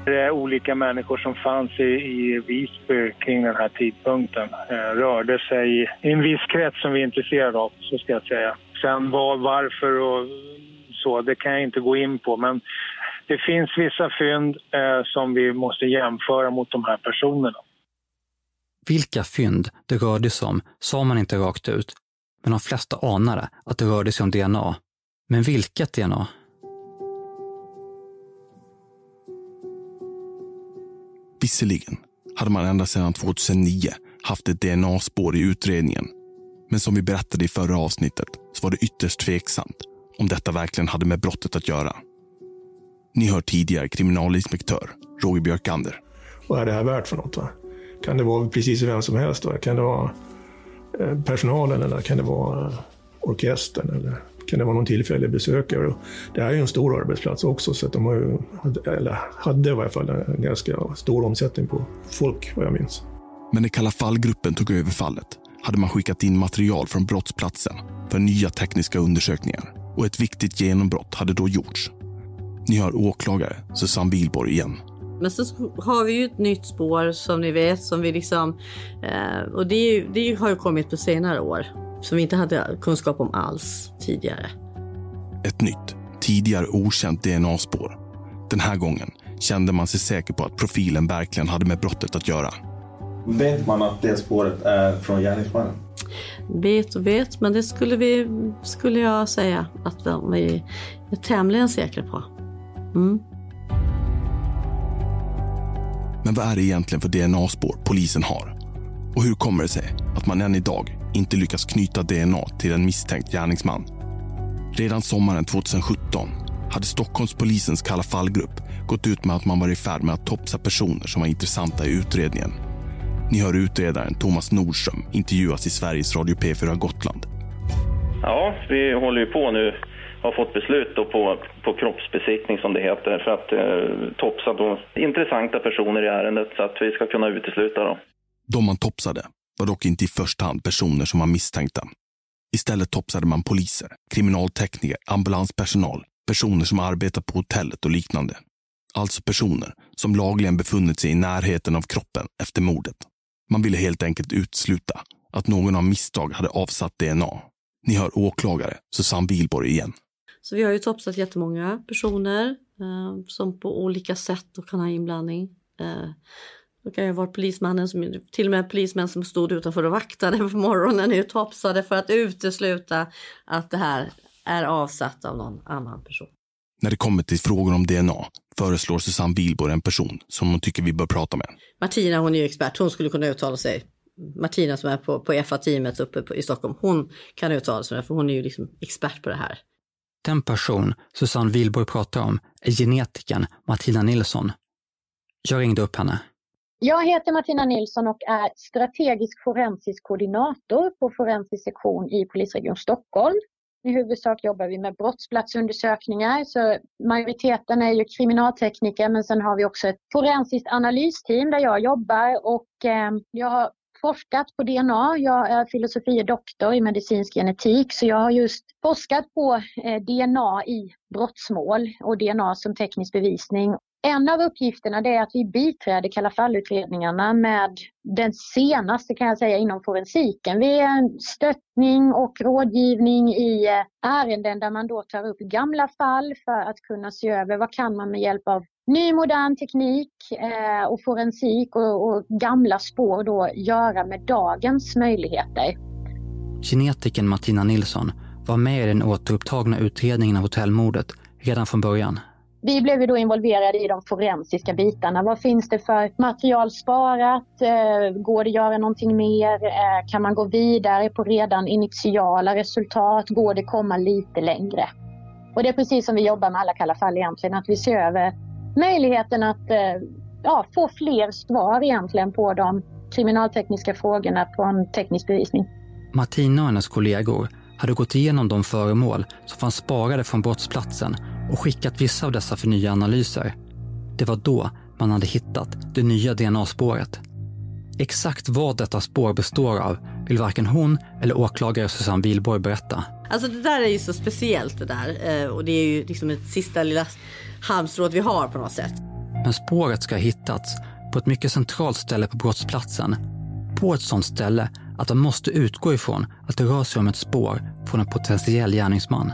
Det 0.05 0.21
är 0.21 0.31
olika 0.31 0.75
människor 0.75 1.17
som 1.17 1.35
fanns 1.35 1.81
i, 1.81 1.83
i 1.83 2.43
Visby 2.47 3.13
kring 3.19 3.43
den 3.43 3.57
här 3.57 3.69
tidpunkten. 3.69 4.49
Eh, 4.71 4.75
rörde 4.77 5.39
sig 5.39 5.83
i 5.83 5.87
en 6.01 6.23
viss 6.23 6.41
krets 6.49 6.81
som 6.83 6.93
vi 6.93 7.01
är 7.01 7.05
intresserade 7.05 7.59
av, 7.59 7.73
så 7.81 7.99
ska 7.99 8.13
jag 8.13 8.23
säga. 8.23 8.57
Sen 8.83 9.11
var, 9.11 9.37
varför 9.37 9.93
och 10.01 10.27
så, 10.93 11.23
det 11.23 11.35
kan 11.35 11.53
jag 11.53 11.63
inte 11.63 11.81
gå 11.81 11.97
in 11.97 12.19
på. 12.19 12.37
Men 12.37 12.61
det 13.27 13.39
finns 13.39 13.71
vissa 13.79 14.11
fynd 14.19 14.57
eh, 14.71 15.03
som 15.05 15.35
vi 15.35 15.53
måste 15.53 15.87
jämföra 15.87 16.51
mot 16.51 16.71
de 16.71 16.85
här 16.85 16.97
personerna. 16.97 17.59
Vilka 18.87 19.25
fynd 19.25 19.69
det 19.87 19.97
rörde 19.97 20.31
sig 20.31 20.49
om 20.49 20.63
sa 20.81 21.05
man 21.05 21.19
inte 21.19 21.39
rakt 21.39 21.69
ut, 21.69 21.93
men 22.43 22.51
de 22.51 22.61
flesta 22.61 22.99
anade 23.03 23.49
att 23.65 23.79
det 23.79 23.85
rörde 23.85 24.13
sig 24.13 24.25
om 24.25 24.31
DNA. 24.31 24.77
Men 25.29 25.43
vilket 25.43 25.93
DNA? 25.93 26.29
Visserligen 31.41 31.97
hade 32.37 32.51
man 32.51 32.65
ända 32.65 32.87
sedan 32.87 33.13
2009 33.13 33.91
haft 34.23 34.49
ett 34.49 34.61
DNA-spår 34.61 35.37
i 35.37 35.41
utredningen. 35.41 36.09
Men 36.71 36.81
som 36.81 36.95
vi 36.95 37.03
berättade 37.03 37.45
i 37.45 37.49
förra 37.49 37.79
avsnittet 37.79 38.29
så 38.53 38.67
var 38.67 38.71
det 38.71 38.85
ytterst 38.85 39.21
tveksamt 39.21 39.77
om 40.19 40.29
detta 40.29 40.53
verkligen 40.53 40.89
hade 40.89 41.07
med 41.07 41.21
brottet 41.21 41.57
att 41.57 41.69
göra. 41.69 41.97
Ni 43.15 43.31
hör 43.31 43.41
tidigare 43.41 43.89
kriminalinspektör 43.89 44.91
Roger 45.23 45.43
Björkander. 45.43 46.01
Vad 46.49 46.61
är 46.61 46.67
det 46.67 46.73
här 46.73 46.85
värt 46.85 47.09
för 47.09 47.17
något? 47.17 47.37
Va? 47.37 47.49
Kan 48.05 48.17
det 48.17 48.25
vara 48.25 48.49
precis 48.49 48.83
vem 48.83 49.03
som 49.03 49.17
helst? 49.17 49.45
Va? 49.45 49.59
Kan 49.59 49.77
det 49.77 49.83
vara 49.83 50.11
eh, 51.01 51.23
personalen 51.23 51.83
eller 51.83 52.01
kan 52.01 52.17
det 52.17 52.23
vara 52.23 52.67
eh, 52.67 52.75
orkestern? 53.21 53.91
Eller 53.91 54.17
kan 54.47 54.59
det 54.59 54.65
vara 54.65 54.75
någon 54.75 54.87
tillfällig 54.87 55.31
besökare? 55.31 55.95
Det 56.35 56.43
här 56.43 56.49
är 56.49 56.55
ju 56.55 56.61
en 56.61 56.69
stor 56.69 57.01
arbetsplats 57.01 57.45
också, 57.45 57.75
så 57.75 57.87
att 57.87 57.93
de 57.93 58.05
har 58.05 58.15
ju, 58.15 58.39
eller 58.87 59.19
hade 59.35 59.71
i 59.71 59.73
varje 59.73 59.91
fall 59.91 60.09
en 60.09 60.43
ganska 60.43 60.77
stor 60.97 61.25
omsättning 61.25 61.67
på 61.67 61.85
folk, 62.11 62.53
vad 62.57 62.67
jag 62.67 62.73
minns. 62.73 63.03
Men 63.53 63.63
när 63.63 63.69
Kalla 63.69 63.91
fallgruppen 63.91 64.55
tog 64.55 64.71
över 64.71 64.91
fallet 64.91 65.27
hade 65.63 65.79
man 65.79 65.91
skickat 65.91 66.23
in 66.23 66.39
material 66.39 66.87
från 66.87 67.05
brottsplatsen 67.05 67.75
för 68.11 68.19
nya 68.19 68.51
tekniska 68.51 68.99
undersökningar 68.99 69.73
och 69.97 70.07
ett 70.07 70.21
viktigt 70.21 70.61
genombrott 70.61 71.15
hade 71.15 71.33
då 71.33 71.49
gjorts. 71.49 71.91
Ni 72.69 72.79
hör 72.79 72.97
åklagare 72.97 73.57
Susanne 73.75 74.11
Wihlborg 74.11 74.53
igen. 74.53 74.77
Men 75.21 75.31
så 75.31 75.71
har 75.79 76.05
vi 76.05 76.13
ju 76.13 76.25
ett 76.25 76.39
nytt 76.39 76.67
spår 76.67 77.13
som 77.13 77.41
ni 77.41 77.51
vet 77.51 77.83
som 77.83 78.01
vi 78.01 78.13
liksom 78.13 78.59
eh, 79.03 79.53
och 79.55 79.67
det, 79.67 80.05
det 80.15 80.35
har 80.35 80.49
ju 80.49 80.57
kommit 80.57 80.91
på 80.91 80.97
senare 80.97 81.41
år 81.41 81.67
som 82.01 82.17
vi 82.17 82.23
inte 82.23 82.37
hade 82.37 82.77
kunskap 82.81 83.21
om 83.21 83.35
alls 83.35 83.93
tidigare. 84.01 84.47
Ett 85.45 85.61
nytt, 85.61 85.97
tidigare 86.21 86.67
okänt 86.67 87.23
DNA-spår. 87.23 87.99
Den 88.51 88.61
här 88.61 88.77
gången 88.77 89.11
kände 89.39 89.73
man 89.73 89.87
sig 89.87 90.01
säker 90.01 90.35
på 90.35 90.45
att 90.45 90.57
profilen 90.57 91.07
verkligen 91.07 91.49
hade 91.49 91.65
med 91.67 91.79
brottet 91.79 92.17
att 92.17 92.29
göra. 92.29 92.55
Vet 93.27 93.67
man 93.67 93.83
att 93.83 94.03
det 94.03 94.17
spåret 94.17 94.63
är 94.63 94.97
från 94.97 95.23
gärningsmannen? 95.23 95.75
Vet 96.55 96.95
och 96.95 97.07
vet, 97.07 97.41
men 97.41 97.53
det 97.53 97.63
skulle, 97.63 97.97
vi, 97.97 98.29
skulle 98.63 99.01
jag 99.01 99.29
säga 99.29 99.67
att 99.85 100.07
vi 100.33 100.65
är 101.11 101.17
tämligen 101.17 101.69
säkra 101.69 102.03
på. 102.03 102.23
Mm. 102.95 103.19
Men 106.25 106.35
vad 106.35 106.47
är 106.47 106.57
det 106.57 106.63
egentligen 106.63 107.01
för 107.01 107.09
DNA-spår 107.09 107.77
polisen 107.85 108.23
har? 108.23 108.57
Och 109.17 109.23
hur 109.23 109.35
kommer 109.35 109.63
det 109.63 109.69
sig 109.69 109.85
att 110.17 110.27
man 110.27 110.41
än 110.41 110.55
idag 110.55 110.97
inte 111.15 111.37
lyckas 111.37 111.65
knyta 111.65 112.03
DNA 112.03 112.45
till 112.59 112.73
en 112.73 112.85
misstänkt 112.85 113.33
gärningsman? 113.33 113.87
Redan 114.73 115.03
sommaren 115.03 115.45
2017 115.45 116.29
hade 116.71 116.87
Stockholmspolisens 116.87 117.83
Kalla 117.83 118.03
fallgrupp 118.03 118.61
gått 118.87 119.07
ut 119.07 119.25
med 119.25 119.37
att 119.37 119.45
man 119.45 119.61
var 119.61 119.69
i 119.69 119.77
färd 119.77 120.03
med 120.03 120.15
att 120.15 120.27
topsa 120.27 120.59
personer 120.59 121.07
som 121.07 121.23
var 121.23 121.29
intressanta 121.29 121.87
i 121.87 121.99
utredningen. 121.99 122.53
Ni 123.31 123.41
hör 123.41 123.57
utredaren 123.57 124.15
Thomas 124.15 124.53
Nordström 124.53 125.05
intervjuas 125.13 125.67
i 125.67 125.71
Sveriges 125.71 126.17
Radio 126.17 126.37
P4 126.37 126.75
Gotland. 126.75 127.27
Ja, 128.23 128.55
vi 128.69 128.95
håller 128.95 129.21
ju 129.21 129.27
på 129.27 129.51
nu 129.51 129.73
har 130.23 130.33
fått 130.33 130.53
beslut 130.53 130.95
på, 130.95 131.39
på 131.65 131.75
kroppsbesiktning 131.75 132.59
som 132.59 132.73
det 132.73 132.81
heter 132.81 133.19
för 133.25 133.31
att 133.31 133.53
eh, 133.53 134.13
topsa 134.17 134.53
då 134.53 134.79
intressanta 134.95 135.59
personer 135.59 136.03
i 136.03 136.07
ärendet 136.07 136.49
så 136.57 136.63
att 136.63 136.77
vi 136.81 136.91
ska 136.91 137.07
kunna 137.07 137.29
utesluta 137.29 137.85
dem. 137.85 137.99
De 138.47 138.65
man 138.67 138.77
topsade 138.77 139.23
var 139.59 139.67
dock 139.67 139.85
inte 139.85 140.05
i 140.05 140.09
första 140.09 140.45
hand 140.45 140.65
personer 140.65 141.05
som 141.05 141.21
var 141.21 141.27
misstänkta. 141.27 141.83
Istället 142.57 142.91
topsade 142.91 143.27
man 143.27 143.43
poliser, 143.43 143.89
kriminaltekniker, 144.15 144.97
ambulanspersonal, 145.07 146.05
personer 146.27 146.65
som 146.65 146.81
arbetar 146.81 147.23
på 147.23 147.39
hotellet 147.39 147.85
och 147.85 147.91
liknande. 147.91 148.35
Alltså 148.95 149.23
personer 149.23 149.73
som 149.97 150.15
lagligen 150.15 150.57
befunnit 150.57 151.01
sig 151.01 151.11
i 151.11 151.15
närheten 151.15 151.77
av 151.77 151.83
kroppen 151.83 152.27
efter 152.43 152.63
mordet. 152.63 152.97
Man 153.51 153.63
ville 153.63 153.77
helt 153.77 154.03
enkelt 154.03 154.33
utesluta 154.33 155.01
att 155.33 155.49
någon 155.49 155.77
av 155.77 155.85
misstag 155.85 156.33
hade 156.33 156.49
avsatt 156.49 156.99
DNA. 156.99 157.43
Ni 157.87 157.97
hör 157.97 158.19
åklagare 158.19 158.77
Susanne 158.97 159.27
Wilborg 159.31 159.71
igen. 159.71 159.93
Så 160.41 160.57
vi 160.57 160.63
har 160.63 160.73
ju 160.73 160.79
topsat 160.79 161.17
jättemånga 161.17 161.83
personer 161.89 162.57
eh, 162.81 163.25
som 163.27 163.61
på 163.61 163.83
olika 163.83 164.17
sätt 164.17 164.47
kan 164.71 164.81
ha 164.81 164.89
inblandning. 164.89 165.57
Eh, 165.81 166.11
det 166.85 166.91
kan 166.91 167.07
ju 167.07 167.13
vara 167.13 167.27
polismannen, 167.27 167.89
som, 167.89 168.15
till 168.33 168.47
och 168.47 168.51
med 168.51 168.71
polismän 168.71 169.09
som 169.09 169.25
stod 169.25 169.53
utanför 169.53 169.85
och 169.85 169.93
vaktade 169.93 170.39
på 170.39 170.57
morgonen 170.57 171.13
är 171.13 171.23
topsade 171.23 171.83
för 171.83 171.97
att 171.97 172.11
utesluta 172.11 173.07
att 173.45 173.71
det 173.71 173.77
här 173.77 174.11
är 174.45 174.65
avsatt 174.65 175.25
av 175.25 175.37
någon 175.37 175.67
annan 175.67 176.05
person. 176.05 176.29
När 176.83 176.91
det 176.91 176.97
kommer 176.97 177.23
till 177.23 177.39
frågor 177.39 177.75
om 177.75 177.87
DNA 177.87 178.27
föreslår 178.59 178.99
Susanne 178.99 179.35
Wilborg 179.37 179.73
en 179.73 179.81
person 179.81 180.19
som 180.29 180.51
hon 180.51 180.61
tycker 180.61 180.83
vi 180.83 180.93
bör 180.93 181.07
prata 181.07 181.37
med. 181.37 181.47
Martina 181.81 182.19
hon 182.19 182.35
är 182.35 182.39
ju 182.39 182.45
expert, 182.45 182.79
hon 182.79 182.91
skulle 182.91 183.09
kunna 183.09 183.27
uttala 183.27 183.57
sig. 183.57 183.85
Martina 184.41 184.77
som 184.77 184.91
är 184.91 184.97
på, 184.97 185.21
på 185.21 185.43
FA-teamet 185.45 186.01
uppe 186.01 186.23
på, 186.23 186.35
i 186.35 186.43
Stockholm, 186.43 186.75
hon 186.81 187.11
kan 187.35 187.53
uttala 187.53 187.83
sig 187.83 188.03
för 188.03 188.15
hon 188.15 188.31
är 188.31 188.35
ju 188.35 188.43
liksom 188.43 188.71
expert 188.81 189.23
på 189.23 189.29
det 189.29 189.37
här. 189.37 189.59
Den 190.25 190.43
person 190.43 190.95
Susanne 191.15 191.51
Wilborg 191.51 191.87
pratar 191.87 192.21
om 192.21 192.39
är 192.63 192.71
genetikern 192.71 193.47
Martina 193.65 194.03
Nilsson. 194.03 194.53
Jag 195.49 195.61
ringde 195.61 195.83
upp 195.83 195.97
henne. 195.97 196.23
Jag 196.79 197.07
heter 197.07 197.33
Martina 197.33 197.65
Nilsson 197.65 198.07
och 198.07 198.23
är 198.29 198.51
strategisk 198.57 199.43
forensisk 199.45 200.03
koordinator 200.03 200.91
på 200.91 201.11
forensisk 201.17 201.65
sektion 201.65 202.11
i 202.11 202.27
polisregion 202.27 202.77
Stockholm. 202.77 203.37
I 203.83 203.91
huvudsak 203.93 204.45
jobbar 204.45 204.69
vi 204.69 204.79
med 204.79 204.95
brottsplatsundersökningar, 204.95 206.45
så 206.45 206.79
majoriteten 207.05 207.83
är 207.83 207.93
ju 207.93 208.05
kriminaltekniker 208.05 209.09
men 209.09 209.25
sen 209.25 209.41
har 209.41 209.57
vi 209.57 209.65
också 209.65 209.89
ett 209.89 209.99
forensiskt 210.13 210.73
analysteam 210.73 211.51
där 211.51 211.59
jag 211.59 211.81
jobbar 211.81 212.47
och 212.47 212.85
eh, 212.85 213.11
jag 213.31 213.51
har 213.51 213.71
forskat 214.01 214.47
på 214.57 214.63
DNA. 214.63 215.15
Jag 215.19 215.51
är 215.51 215.65
filosofie 215.65 216.23
doktor 216.23 216.75
i 216.75 216.81
medicinsk 216.81 217.35
genetik 217.35 217.93
så 217.93 218.07
jag 218.07 218.17
har 218.17 218.31
just 218.31 218.65
forskat 218.83 219.35
på 219.35 219.63
eh, 219.85 220.03
DNA 220.03 220.63
i 220.67 220.91
brottsmål 221.15 221.89
och 222.01 222.19
DNA 222.19 222.55
som 222.55 222.75
teknisk 222.75 223.13
bevisning. 223.13 223.75
En 224.03 224.29
av 224.29 224.41
uppgifterna 224.41 224.99
är 224.99 225.23
att 225.23 225.31
vi 225.35 225.45
biträder 225.45 226.09
Kalla 226.13 226.31
fall-utredningarna 226.31 227.33
med 227.33 227.79
den 228.03 228.33
senaste 228.33 229.15
kan 229.15 229.27
jag 229.27 229.39
säga 229.39 229.59
inom 229.59 229.83
forensiken. 229.83 230.59
Vi 230.59 230.81
är 230.81 230.99
en 230.99 231.21
stöttning 231.21 232.13
och 232.13 232.41
rådgivning 232.41 233.29
i 233.29 233.67
eh, 233.67 234.11
ärenden 234.11 234.61
där 234.61 234.71
man 234.71 234.87
då 234.87 235.03
tar 235.03 235.27
upp 235.27 235.39
gamla 235.39 235.89
fall 235.89 236.35
för 236.45 236.61
att 236.61 236.77
kunna 236.77 237.11
se 237.11 237.29
över 237.29 237.59
vad 237.59 237.73
kan 237.73 237.97
man 237.97 238.11
med 238.11 238.21
hjälp 238.21 238.43
av 238.49 238.65
ny 238.87 239.13
modern 239.13 239.57
teknik 239.57 240.13
eh, 240.31 240.89
och 240.89 241.01
forensik 241.05 241.77
och, 241.77 242.09
och 242.09 242.27
gamla 242.29 242.79
spår 242.79 243.25
då 243.25 243.49
göra 243.55 244.07
med 244.07 244.21
dagens 244.21 244.97
möjligheter. 244.97 245.77
Genetiken 246.63 247.29
Martina 247.29 247.65
Nilsson 247.65 248.13
var 248.47 248.57
med 248.57 248.85
i 248.85 248.87
den 248.87 249.03
återupptagna 249.03 249.79
utredningen 249.79 250.37
av 250.37 250.43
hotellmordet 250.43 251.13
redan 251.39 251.67
från 251.67 251.81
början. 251.81 252.21
Vi 252.63 252.81
blev 252.81 253.01
ju 253.01 253.07
då 253.07 253.17
involverade 253.17 253.85
i 253.85 253.89
de 253.89 254.03
forensiska 254.03 254.75
bitarna. 254.75 255.23
Vad 255.23 255.39
finns 255.39 255.69
det 255.69 255.79
för 255.79 256.13
material 256.17 256.71
sparat? 256.71 257.63
Eh, 257.63 258.21
går 258.23 258.45
det 258.45 258.51
att 258.51 258.55
göra 258.55 258.79
någonting 258.79 259.17
mer? 259.17 259.65
Eh, 259.65 260.09
kan 260.09 260.23
man 260.23 260.35
gå 260.35 260.45
vidare 260.45 261.11
på 261.11 261.25
redan 261.25 261.69
initiala 261.69 262.55
resultat? 262.55 263.29
Går 263.29 263.55
det 263.55 263.63
komma 263.63 263.97
lite 263.97 264.41
längre? 264.41 264.89
Och 265.57 265.63
det 265.63 265.69
är 265.69 265.73
precis 265.73 266.07
som 266.07 266.15
vi 266.15 266.27
jobbar 266.27 266.51
med 266.51 266.61
alla 266.61 266.75
kalla 266.75 266.95
fall 266.95 267.17
egentligen, 267.17 267.55
att 267.55 267.69
vi 267.69 267.77
ser 267.77 267.97
över 267.97 268.33
möjligheten 268.77 269.43
att 269.43 269.71
eh, 269.71 270.03
ja, 270.43 270.67
få 270.75 270.89
fler 270.89 271.31
svar 271.31 271.83
egentligen 271.83 272.33
på 272.33 272.55
de 272.55 272.83
kriminaltekniska 273.15 273.95
frågorna 273.95 274.45
på 274.45 274.63
en 274.63 274.93
teknisk 274.93 275.27
bevisning. 275.27 275.69
Martina 276.13 276.63
och 276.63 276.69
hennes 276.69 276.89
kollegor 276.89 277.49
hade 277.77 277.93
gått 277.93 278.15
igenom 278.15 278.49
de 278.49 278.65
föremål 278.65 279.25
som 279.47 279.59
fanns 279.59 279.75
sparade 279.75 280.25
från 280.25 280.43
brottsplatsen 280.43 281.17
och 281.53 281.59
skickat 281.59 282.01
vissa 282.01 282.27
av 282.27 282.33
dessa 282.33 282.57
för 282.57 282.69
nya 282.69 282.93
analyser. 282.93 283.55
Det 284.17 284.25
var 284.25 284.37
då 284.37 284.71
man 284.99 285.11
hade 285.11 285.27
hittat 285.27 285.95
det 285.95 286.03
nya 286.03 286.35
DNA-spåret. 286.35 287.21
Exakt 287.99 288.49
vad 288.49 288.77
detta 288.77 289.01
spår 289.01 289.33
består 289.33 289.79
av 289.79 289.99
vill 290.29 290.39
varken 290.39 290.67
hon 290.67 290.99
eller 291.23 291.39
åklagare 291.39 291.89
Susanne 291.89 292.23
Wilborg 292.23 292.61
berätta. 292.61 293.05
Alltså 293.31 293.49
det 293.49 293.63
där 293.63 293.81
är 293.81 293.89
ju 293.89 293.99
så 293.99 294.13
speciellt 294.13 294.79
det 294.79 294.85
där 294.85 295.43
eh, 295.43 295.49
och 295.49 295.65
det 295.65 295.73
är 295.73 295.87
ju 295.87 296.07
liksom 296.07 296.31
ett 296.31 296.47
sista 296.47 296.83
lilla 296.83 297.07
halmstrået 297.61 298.15
vi 298.15 298.21
har 298.21 298.49
på 298.49 298.59
något 298.59 298.73
sätt. 298.73 298.93
Men 299.45 299.53
spåret 299.53 300.03
ska 300.03 300.15
ha 300.15 300.21
hittats 300.21 300.77
på 301.13 301.19
ett 301.19 301.27
mycket 301.27 301.53
centralt 301.53 301.97
ställe 301.97 302.27
på 302.27 302.37
brottsplatsen. 302.37 303.17
På 303.77 303.95
ett 303.95 304.03
sådant 304.03 304.25
ställe 304.25 304.71
att 304.99 305.09
de 305.09 305.19
måste 305.19 305.51
utgå 305.51 305.95
ifrån 305.95 306.27
att 306.49 306.57
det 306.57 306.65
rör 306.65 306.85
sig 306.85 307.01
om 307.01 307.09
ett 307.09 307.17
spår 307.17 307.63
från 307.87 308.01
en 308.01 308.07
potentiell 308.07 308.73
gärningsman. 308.73 309.33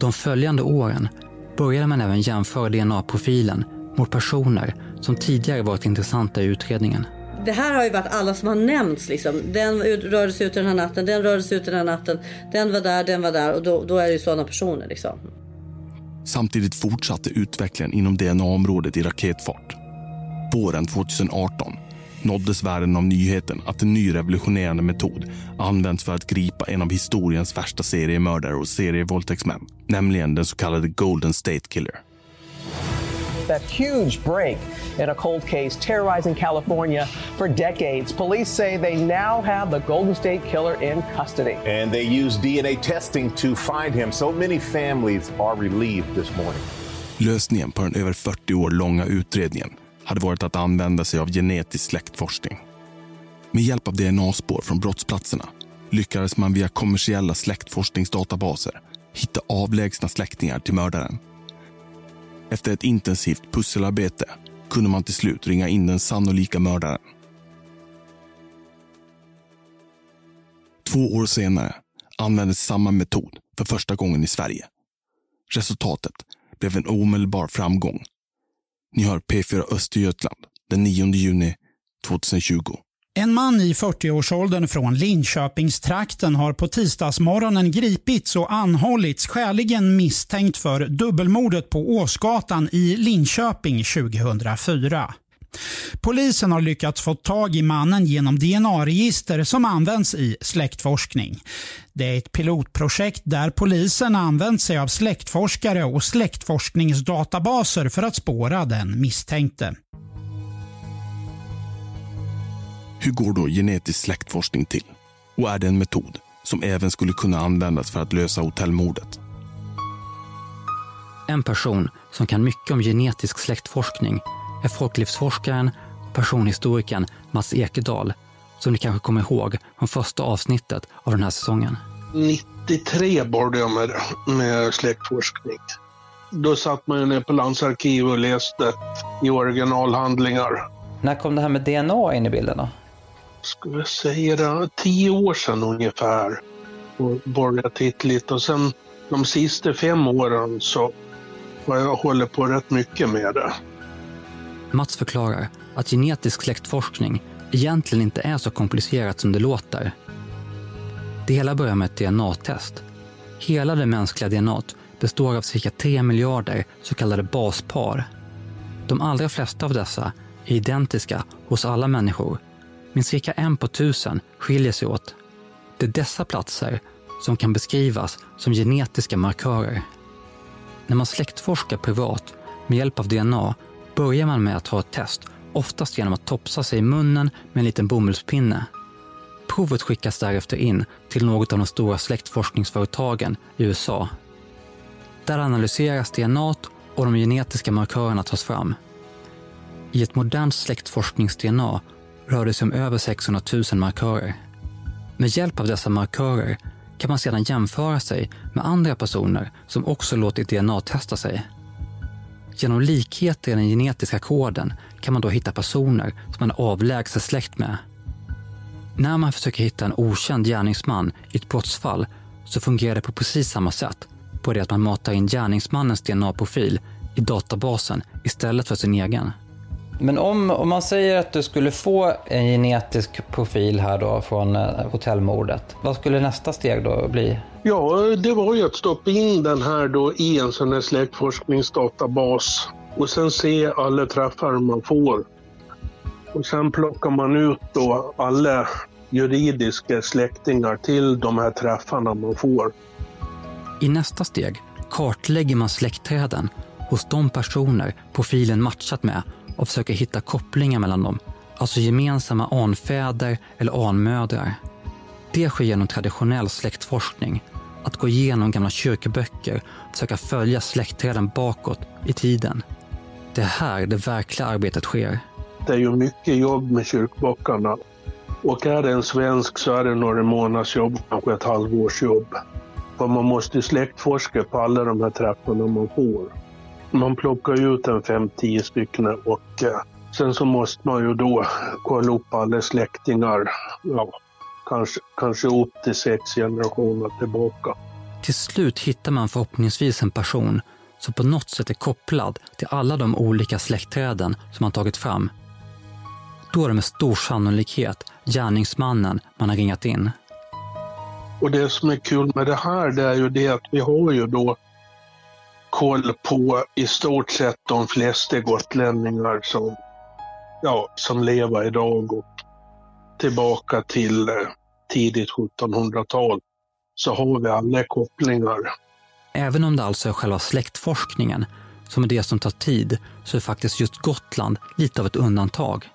De 0.00 0.12
följande 0.12 0.62
åren 0.62 1.08
började 1.56 1.86
man 1.86 2.00
även 2.00 2.20
jämföra 2.20 2.68
DNA-profilen 2.68 3.64
mot 3.96 4.10
personer 4.10 4.74
som 5.00 5.16
tidigare 5.16 5.62
varit 5.62 5.86
intressanta 5.86 6.42
i 6.42 6.44
utredningen. 6.44 7.06
Det 7.44 7.52
här 7.52 7.74
har 7.74 7.84
ju 7.84 7.90
varit 7.90 8.06
alla 8.10 8.34
som 8.34 8.48
har 8.48 8.54
nämnts. 8.54 9.08
Liksom. 9.08 9.40
Den 9.52 9.82
rörde 9.82 10.32
sig 10.32 10.46
ut 10.46 10.54
den 10.54 10.66
här 10.66 10.74
natten, 10.74 11.06
den 11.06 11.22
rörde 11.22 11.42
sig 11.42 11.58
ut 11.58 11.64
den 11.64 11.74
här 11.74 11.84
natten, 11.84 12.18
den 12.52 12.72
var 12.72 12.80
där, 12.80 13.04
den 13.04 13.22
var 13.22 13.32
där 13.32 13.54
och 13.54 13.62
då, 13.62 13.84
då 13.84 13.96
är 13.96 14.06
det 14.06 14.12
ju 14.12 14.18
sådana 14.18 14.44
personer. 14.44 14.86
Liksom. 14.88 15.18
Samtidigt 16.24 16.74
fortsatte 16.74 17.30
utvecklingen 17.30 17.92
inom 17.92 18.16
DNA-området 18.16 18.96
i 18.96 19.02
raketfart. 19.02 19.76
Våren 20.54 20.86
2018 20.86 21.72
nåddes 22.22 22.62
världen 22.62 22.96
av 22.96 23.04
nyheten 23.04 23.62
att 23.66 23.82
en 23.82 23.94
ny 23.94 24.14
revolutionerande 24.14 24.82
metod 24.82 25.30
används 25.58 26.04
för 26.04 26.14
att 26.14 26.26
gripa 26.26 26.64
en 26.64 26.82
av 26.82 26.90
historiens 26.90 27.56
värsta 27.56 27.82
seriemördare 27.82 28.54
och 28.54 28.68
serievåldtäktsmän, 28.68 29.66
nämligen 29.88 30.34
den 30.34 30.46
så 30.46 30.56
kallade 30.56 30.88
Golden 30.88 31.32
State 31.32 31.68
Killer. 31.68 32.00
That 33.48 33.62
huge 33.62 34.24
break 34.24 34.58
in 34.98 35.08
a 35.08 35.14
cold 35.14 35.46
case 35.46 35.78
terrorizing 35.80 36.34
California 36.34 37.06
for 37.36 37.48
decades. 37.48 38.12
Police 38.12 38.50
say 38.50 38.78
they 38.78 38.96
now 38.96 39.42
have 39.42 39.70
the 39.70 39.86
Golden 39.86 40.14
State 40.14 40.40
Killer 40.50 40.82
in 40.82 41.02
custody. 41.16 41.54
And 41.54 41.92
they 41.92 42.24
use 42.24 42.38
DNA 42.38 42.76
testing 42.82 43.30
to 43.30 43.54
find 43.54 43.94
him. 43.94 44.12
So 44.12 44.32
many 44.32 44.58
families 44.58 45.32
are 45.38 45.56
relieved 45.56 46.14
this 46.14 46.36
morning. 46.36 46.62
Lösningen 47.18 47.72
på 47.72 47.82
den 47.82 47.94
över 47.94 48.12
40 48.12 48.54
år 48.54 48.70
långa 48.70 49.04
utredningen 49.04 49.70
hade 50.04 50.20
varit 50.20 50.42
att 50.42 50.56
använda 50.56 51.04
sig 51.04 51.20
av 51.20 51.32
genetisk 51.32 51.84
släktforskning. 51.84 52.58
Med 53.50 53.62
hjälp 53.62 53.88
av 53.88 53.94
DNA-spår 53.94 54.62
från 54.64 54.78
brottsplatserna 54.78 55.48
lyckades 55.90 56.36
man 56.36 56.52
via 56.52 56.68
kommersiella 56.68 57.34
släktforskningsdatabaser 57.34 58.80
hitta 59.14 59.40
avlägsna 59.48 60.08
släktingar 60.08 60.58
till 60.58 60.74
mördaren. 60.74 61.18
Efter 62.50 62.72
ett 62.72 62.84
intensivt 62.84 63.52
pusselarbete 63.52 64.24
kunde 64.70 64.90
man 64.90 65.02
till 65.02 65.14
slut 65.14 65.46
ringa 65.46 65.68
in 65.68 65.86
den 65.86 65.98
sannolika 65.98 66.58
mördaren. 66.58 67.00
Två 70.86 71.14
år 71.14 71.26
senare 71.26 71.74
användes 72.18 72.60
samma 72.60 72.90
metod 72.90 73.38
för 73.58 73.64
första 73.64 73.94
gången 73.94 74.24
i 74.24 74.26
Sverige. 74.26 74.66
Resultatet 75.54 76.14
blev 76.58 76.76
en 76.76 76.86
omedelbar 76.86 77.48
framgång 77.48 78.04
ni 78.92 79.02
hör 79.02 79.18
P4 79.18 79.74
Östergötland 79.74 80.46
den 80.70 80.82
9 80.82 81.06
juni 81.14 81.56
2020. 82.06 82.62
En 83.18 83.34
man 83.34 83.60
i 83.60 83.72
40-årsåldern 83.72 84.68
från 84.68 84.94
Linköpingstrakten 84.94 86.34
har 86.34 86.52
på 86.52 86.68
tisdagsmorgonen 86.68 87.70
gripits 87.70 88.36
och 88.36 88.52
anhållits 88.52 89.26
skäligen 89.26 89.96
misstänkt 89.96 90.56
för 90.56 90.86
dubbelmordet 90.86 91.70
på 91.70 91.96
Åsgatan 91.96 92.68
i 92.72 92.96
Linköping 92.96 93.84
2004. 93.84 95.14
Polisen 96.00 96.52
har 96.52 96.60
lyckats 96.60 97.00
få 97.00 97.14
tag 97.14 97.56
i 97.56 97.62
mannen 97.62 98.06
genom 98.06 98.38
DNA-register 98.38 99.44
som 99.44 99.64
används 99.64 100.14
i 100.14 100.36
släktforskning. 100.40 101.42
Det 101.92 102.04
är 102.04 102.18
ett 102.18 102.32
pilotprojekt 102.32 103.22
där 103.24 103.50
polisen 103.50 104.16
använt 104.16 104.62
sig 104.62 104.78
av 104.78 104.86
släktforskare 104.86 105.84
och 105.84 106.04
släktforskningsdatabaser 106.04 107.88
för 107.88 108.02
att 108.02 108.16
spåra 108.16 108.64
den 108.64 109.00
misstänkte. 109.00 109.74
Hur 113.00 113.12
går 113.12 113.32
då 113.32 113.46
genetisk 113.46 114.00
släktforskning 114.00 114.64
till? 114.64 114.84
Och 115.36 115.50
är 115.50 115.58
det 115.58 115.66
en 115.66 115.78
metod 115.78 116.18
som 116.42 116.62
även 116.62 116.90
skulle 116.90 117.12
kunna 117.12 117.38
användas 117.38 117.90
för 117.90 118.00
att 118.00 118.12
lösa 118.12 118.40
hotellmordet? 118.40 119.20
En 121.28 121.42
person 121.42 121.90
som 122.12 122.26
kan 122.26 122.44
mycket 122.44 122.70
om 122.70 122.80
genetisk 122.80 123.38
släktforskning 123.38 124.20
är 124.64 124.68
folklivsforskaren 124.68 125.70
och 126.08 126.14
personhistorikern 126.14 127.06
Mats 127.30 127.52
Ekedal 127.52 128.12
som 128.58 128.72
ni 128.72 128.78
kanske 128.78 129.00
kommer 129.00 129.20
ihåg 129.20 129.56
från 129.78 129.88
första 129.88 130.22
avsnittet 130.22 130.86
av 131.02 131.12
den 131.12 131.22
här 131.22 131.30
säsongen. 131.30 131.76
93 132.14 133.24
började 133.24 133.58
jag 133.58 133.70
med, 133.70 133.90
med 134.26 134.74
släktforskning. 134.74 135.58
Då 136.30 136.56
satt 136.56 136.86
man 136.86 137.08
ner 137.08 137.20
på 137.20 137.32
landsarkiv 137.32 138.06
och 138.06 138.18
läste 138.18 138.72
i 139.22 139.30
originalhandlingar. 139.30 140.68
När 141.02 141.14
kom 141.14 141.34
det 141.34 141.42
här 141.42 141.48
med 141.48 141.62
DNA 141.62 142.14
in 142.14 142.26
i 142.26 142.30
bilden 142.30 142.56
då? 142.56 142.68
Skulle 143.42 143.78
jag 143.78 143.88
säga 143.88 144.36
det, 144.36 144.68
tio 144.76 145.10
år 145.10 145.34
sedan 145.34 145.62
ungefär. 145.62 146.40
Och 146.96 147.16
börjat 147.24 147.74
titta 147.74 148.08
lite 148.08 148.34
och 148.34 148.42
sen 148.42 148.72
de 149.08 149.24
sista 149.24 149.74
fem 149.74 150.08
åren 150.08 150.60
så 150.60 150.92
har 151.66 151.76
jag 151.76 151.96
hållit 151.96 152.32
på 152.32 152.46
rätt 152.46 152.70
mycket 152.70 153.08
med 153.08 153.34
det. 153.34 153.52
Mats 154.70 154.96
förklarar 154.96 155.48
att 155.74 155.90
genetisk 155.90 156.42
släktforskning 156.42 157.22
egentligen 157.52 158.02
inte 158.02 158.20
är 158.20 158.38
så 158.38 158.50
komplicerat 158.50 159.20
som 159.20 159.32
det 159.32 159.38
låter. 159.38 159.92
Det 161.26 161.34
hela 161.34 161.54
börjar 161.54 161.74
med 161.74 161.86
ett 161.86 161.96
DNA-test. 161.96 162.82
Hela 163.38 163.74
det 163.74 163.86
mänskliga 163.86 164.30
DNA 164.30 164.62
består 165.00 165.36
av 165.36 165.42
cirka 165.42 165.70
3 165.70 166.02
miljarder 166.02 166.64
så 166.82 166.94
kallade 166.94 167.22
baspar. 167.22 168.04
De 168.86 169.00
allra 169.00 169.28
flesta 169.28 169.66
av 169.66 169.74
dessa 169.74 170.12
är 170.44 170.56
identiska 170.56 171.24
hos 171.48 171.64
alla 171.64 171.88
människor, 171.88 172.38
men 172.92 173.04
cirka 173.04 173.32
en 173.32 173.56
på 173.56 173.68
tusen 173.68 174.20
skiljer 174.38 174.72
sig 174.72 174.88
åt. 174.88 175.14
Det 175.76 175.86
är 175.86 175.90
dessa 175.90 176.24
platser 176.24 176.80
som 177.22 177.36
kan 177.36 177.52
beskrivas 177.52 178.18
som 178.36 178.52
genetiska 178.52 179.16
markörer. 179.16 179.82
När 180.86 180.96
man 180.96 181.06
släktforskar 181.06 181.76
privat 181.76 182.34
med 182.66 182.78
hjälp 182.78 182.98
av 182.98 183.08
DNA 183.08 183.54
börjar 183.94 184.26
man 184.26 184.42
med 184.42 184.56
att 184.56 184.64
ta 184.64 184.80
ett 184.80 184.90
test, 184.90 185.22
oftast 185.52 185.98
genom 185.98 186.12
att 186.12 186.24
topsa 186.24 186.62
sig 186.62 186.78
i 186.78 186.82
munnen 186.82 187.30
med 187.52 187.60
en 187.60 187.64
liten 187.64 187.86
bomullspinne. 187.86 188.66
Provet 189.48 189.82
skickas 189.82 190.18
därefter 190.18 190.56
in 190.56 190.84
till 191.08 191.26
något 191.26 191.52
av 191.52 191.58
de 191.58 191.66
stora 191.66 191.98
släktforskningsföretagen 191.98 193.36
i 193.56 193.64
USA. 193.64 194.08
Där 195.24 195.38
analyseras 195.38 196.10
DNA 196.10 196.54
och 196.94 197.04
de 197.04 197.14
genetiska 197.14 197.72
markörerna 197.72 198.22
tas 198.22 198.44
fram. 198.44 198.74
I 199.92 200.02
ett 200.02 200.14
modernt 200.14 200.54
släktforsknings-DNA 200.54 201.80
rör 202.28 202.44
det 202.44 202.54
sig 202.54 202.66
om 202.66 202.72
över 202.72 202.98
600 202.98 203.40
000 203.52 203.64
markörer. 203.72 204.34
Med 205.16 205.28
hjälp 205.28 205.60
av 205.60 205.66
dessa 205.66 205.90
markörer 205.90 206.58
kan 206.98 207.08
man 207.08 207.18
sedan 207.18 207.42
jämföra 207.42 208.00
sig 208.00 208.30
med 208.54 208.66
andra 208.66 208.94
personer 208.94 209.50
som 209.66 209.86
också 209.86 210.16
låtit 210.16 210.48
DNA-testa 210.48 211.16
sig. 211.16 211.46
Genom 212.56 212.80
likheter 212.80 213.52
i 213.52 213.54
den 213.54 213.68
genetiska 213.68 214.18
koden 214.18 214.72
kan 215.00 215.12
man 215.12 215.22
då 215.22 215.28
hitta 215.28 215.52
personer 215.52 216.12
som 216.24 216.36
man 216.40 216.50
är 216.50 216.60
avlägset 216.60 217.22
släkt 217.22 217.58
med. 217.58 217.76
När 218.96 219.16
man 219.16 219.32
försöker 219.32 219.64
hitta 219.64 219.84
en 219.84 219.94
okänd 219.96 220.46
gärningsman 220.46 221.12
i 221.32 221.36
ett 221.36 221.48
brottsfall 221.48 222.06
så 222.44 222.60
fungerar 222.60 222.94
det 222.94 223.00
på 223.00 223.12
precis 223.12 223.50
samma 223.50 223.70
sätt, 223.70 224.08
på 224.42 224.52
det 224.52 224.60
att 224.60 224.70
man 224.70 224.80
matar 224.80 225.12
in 225.12 225.26
gärningsmannens 225.26 226.00
DNA-profil 226.00 226.80
i 227.14 227.20
databasen 227.20 228.02
istället 228.24 228.68
för 228.68 228.74
sin 228.74 228.94
egen. 228.94 229.32
Men 229.98 230.18
om, 230.18 230.50
om 230.50 230.68
man 230.68 230.82
säger 230.82 231.18
att 231.18 231.32
du 231.32 231.42
skulle 231.42 231.70
få 231.70 232.12
en 232.24 232.46
genetisk 232.46 233.28
profil 233.30 233.80
här 233.80 233.98
då 233.98 234.20
från 234.20 234.56
eh, 234.56 234.86
hotellmordet, 234.90 235.76
vad 235.82 235.96
skulle 235.96 236.20
nästa 236.20 236.52
steg 236.52 236.84
då 236.84 237.08
bli? 237.08 237.38
Ja, 237.62 238.02
det 238.18 238.32
var 238.32 238.54
ju 238.54 238.66
att 238.66 238.74
stoppa 238.74 239.10
in 239.10 239.42
den 239.42 239.62
här 239.62 239.88
då 239.88 240.12
i 240.14 240.38
en 240.38 240.52
sån 240.52 240.72
här 240.72 240.80
släktforskningsdatabas 240.80 242.68
och 242.96 243.10
sen 243.10 243.30
se 243.30 243.72
alla 243.76 244.06
träffar 244.06 244.52
man 244.52 244.82
får. 244.82 245.24
Och 246.32 246.46
sen 246.46 246.72
plockar 246.72 247.10
man 247.10 247.36
ut 247.36 247.60
då 247.72 248.14
alla 248.16 248.68
juridiska 249.10 250.02
släktingar 250.02 250.76
till 250.76 251.20
de 251.20 251.38
här 251.38 251.50
träffarna 251.50 252.14
man 252.14 252.34
får. 252.34 252.72
I 253.80 253.88
nästa 253.88 254.24
steg 254.24 254.56
kartlägger 254.90 255.56
man 255.56 255.68
släktträden 255.68 256.48
hos 256.90 257.04
de 257.04 257.30
personer 257.30 257.94
profilen 258.12 258.62
matchat 258.62 259.02
med 259.02 259.22
och 259.58 259.68
försöker 259.68 259.94
hitta 259.94 260.20
kopplingar 260.20 260.78
mellan 260.78 261.02
dem, 261.02 261.18
alltså 261.56 261.80
gemensamma 261.80 262.48
anfäder 262.48 263.38
eller 263.58 263.88
anmödrar. 263.88 264.54
Det 265.32 265.48
sker 265.48 265.64
genom 265.64 265.86
traditionell 265.86 266.48
släktforskning, 266.48 267.42
att 267.84 267.96
gå 267.96 268.08
igenom 268.08 268.50
gamla 268.50 268.70
kyrkoböcker 268.70 269.62
och 269.66 269.92
försöka 269.92 270.16
följa 270.16 270.60
släktträden 270.60 271.30
bakåt 271.34 271.80
i 272.06 272.12
tiden. 272.12 272.62
Det 273.34 273.40
är 273.40 273.46
här 273.46 273.86
det 273.86 274.06
verkliga 274.06 274.48
arbetet 274.48 274.84
sker. 274.84 275.20
Det 275.66 275.72
är 275.72 275.76
ju 275.78 275.96
mycket 275.96 276.36
jobb 276.36 276.70
med 276.70 276.86
kyrkböckerna. 276.86 277.76
Och 278.42 278.66
är 278.66 278.82
det 278.82 278.90
en 278.90 279.02
svensk 279.02 279.58
så 279.58 279.74
är 279.74 279.84
det 279.84 279.94
några 279.94 280.22
månaders 280.22 280.76
jobb, 280.76 280.98
kanske 281.08 281.34
ett 281.34 281.42
halvårs 281.42 282.02
jobb. 282.02 282.34
För 282.98 283.06
man 283.06 283.24
måste 283.24 283.62
släktforska 283.62 284.44
på 284.44 284.60
alla 284.60 284.84
de 284.84 285.00
här 285.00 285.10
trapporna 285.10 285.66
man 285.66 285.88
får. 285.96 286.47
Man 286.90 287.16
plockar 287.16 287.74
ut 287.74 287.86
en 287.86 288.02
fem, 288.02 288.30
tio 288.36 288.62
stycken 288.62 289.06
och 289.06 289.62
eh, 289.62 289.80
sen 290.16 290.34
så 290.34 290.44
måste 290.44 290.88
man 290.88 291.02
ju 291.02 291.14
då 291.14 291.46
kolla 291.84 292.12
upp 292.12 292.34
alla 292.34 292.62
släktingar. 292.62 293.50
Ja, 293.82 294.10
kanske, 294.66 295.00
kanske 295.16 295.48
upp 295.48 295.82
till 295.84 295.94
sex 295.94 296.34
generationer 296.34 297.10
tillbaka. 297.18 297.74
Till 298.22 298.34
slut 298.34 298.78
hittar 298.78 299.12
man 299.12 299.28
förhoppningsvis 299.28 300.02
en 300.02 300.10
person 300.10 300.60
som 300.98 301.14
på 301.14 301.22
något 301.22 301.50
sätt 301.50 301.70
är 301.70 301.74
kopplad 301.74 302.38
till 302.56 302.68
alla 302.70 302.96
de 302.96 303.16
olika 303.16 303.58
släktträden 303.58 304.36
som 304.52 304.64
man 304.64 304.72
tagit 304.72 304.96
fram. 304.96 305.30
Då 306.52 306.64
är 306.64 306.68
det 306.68 306.74
med 306.74 306.84
stor 306.84 307.14
sannolikhet 307.14 308.04
gärningsmannen 308.24 309.20
man 309.36 309.48
har 309.48 309.56
ringat 309.56 309.84
in. 309.84 310.10
Och 311.40 311.50
det 311.50 311.68
som 311.68 311.90
är 311.90 311.96
kul 311.96 312.32
med 312.34 312.46
det 312.46 312.54
här 312.54 312.90
det 312.90 313.02
är 313.02 313.14
ju 313.14 313.28
det 313.28 313.48
att 313.48 313.62
vi 313.70 313.80
har 313.80 314.12
ju 314.12 314.26
då 314.26 314.56
koll 315.78 316.12
på 316.22 316.64
i 316.74 316.86
stort 316.86 317.30
sett 317.30 317.56
de 317.68 317.88
flesta 317.88 318.40
gotlänningar 318.40 319.40
som, 319.42 319.76
ja, 320.62 320.92
som 320.96 321.22
lever 321.22 321.66
idag 321.66 322.12
och 322.12 322.24
tillbaka 323.18 323.82
till 323.82 324.28
eh, 324.28 324.34
tidigt 324.92 325.30
1700-tal 325.30 326.40
så 326.94 327.14
har 327.14 327.40
vi 327.40 327.48
alla 327.48 327.84
kopplingar. 327.88 328.58
Även 329.32 329.64
om 329.64 329.76
det 329.76 329.84
alltså 329.84 330.08
är 330.08 330.12
själva 330.12 330.38
släktforskningen 330.38 331.44
som 331.88 332.04
är 332.04 332.08
det 332.08 332.22
som 332.22 332.38
tar 332.38 332.50
tid 332.50 332.98
så 333.24 333.36
är 333.36 333.40
faktiskt 333.40 333.80
just 333.80 333.96
Gotland 333.96 334.58
lite 334.76 335.00
av 335.00 335.06
ett 335.06 335.16
undantag. 335.16 335.88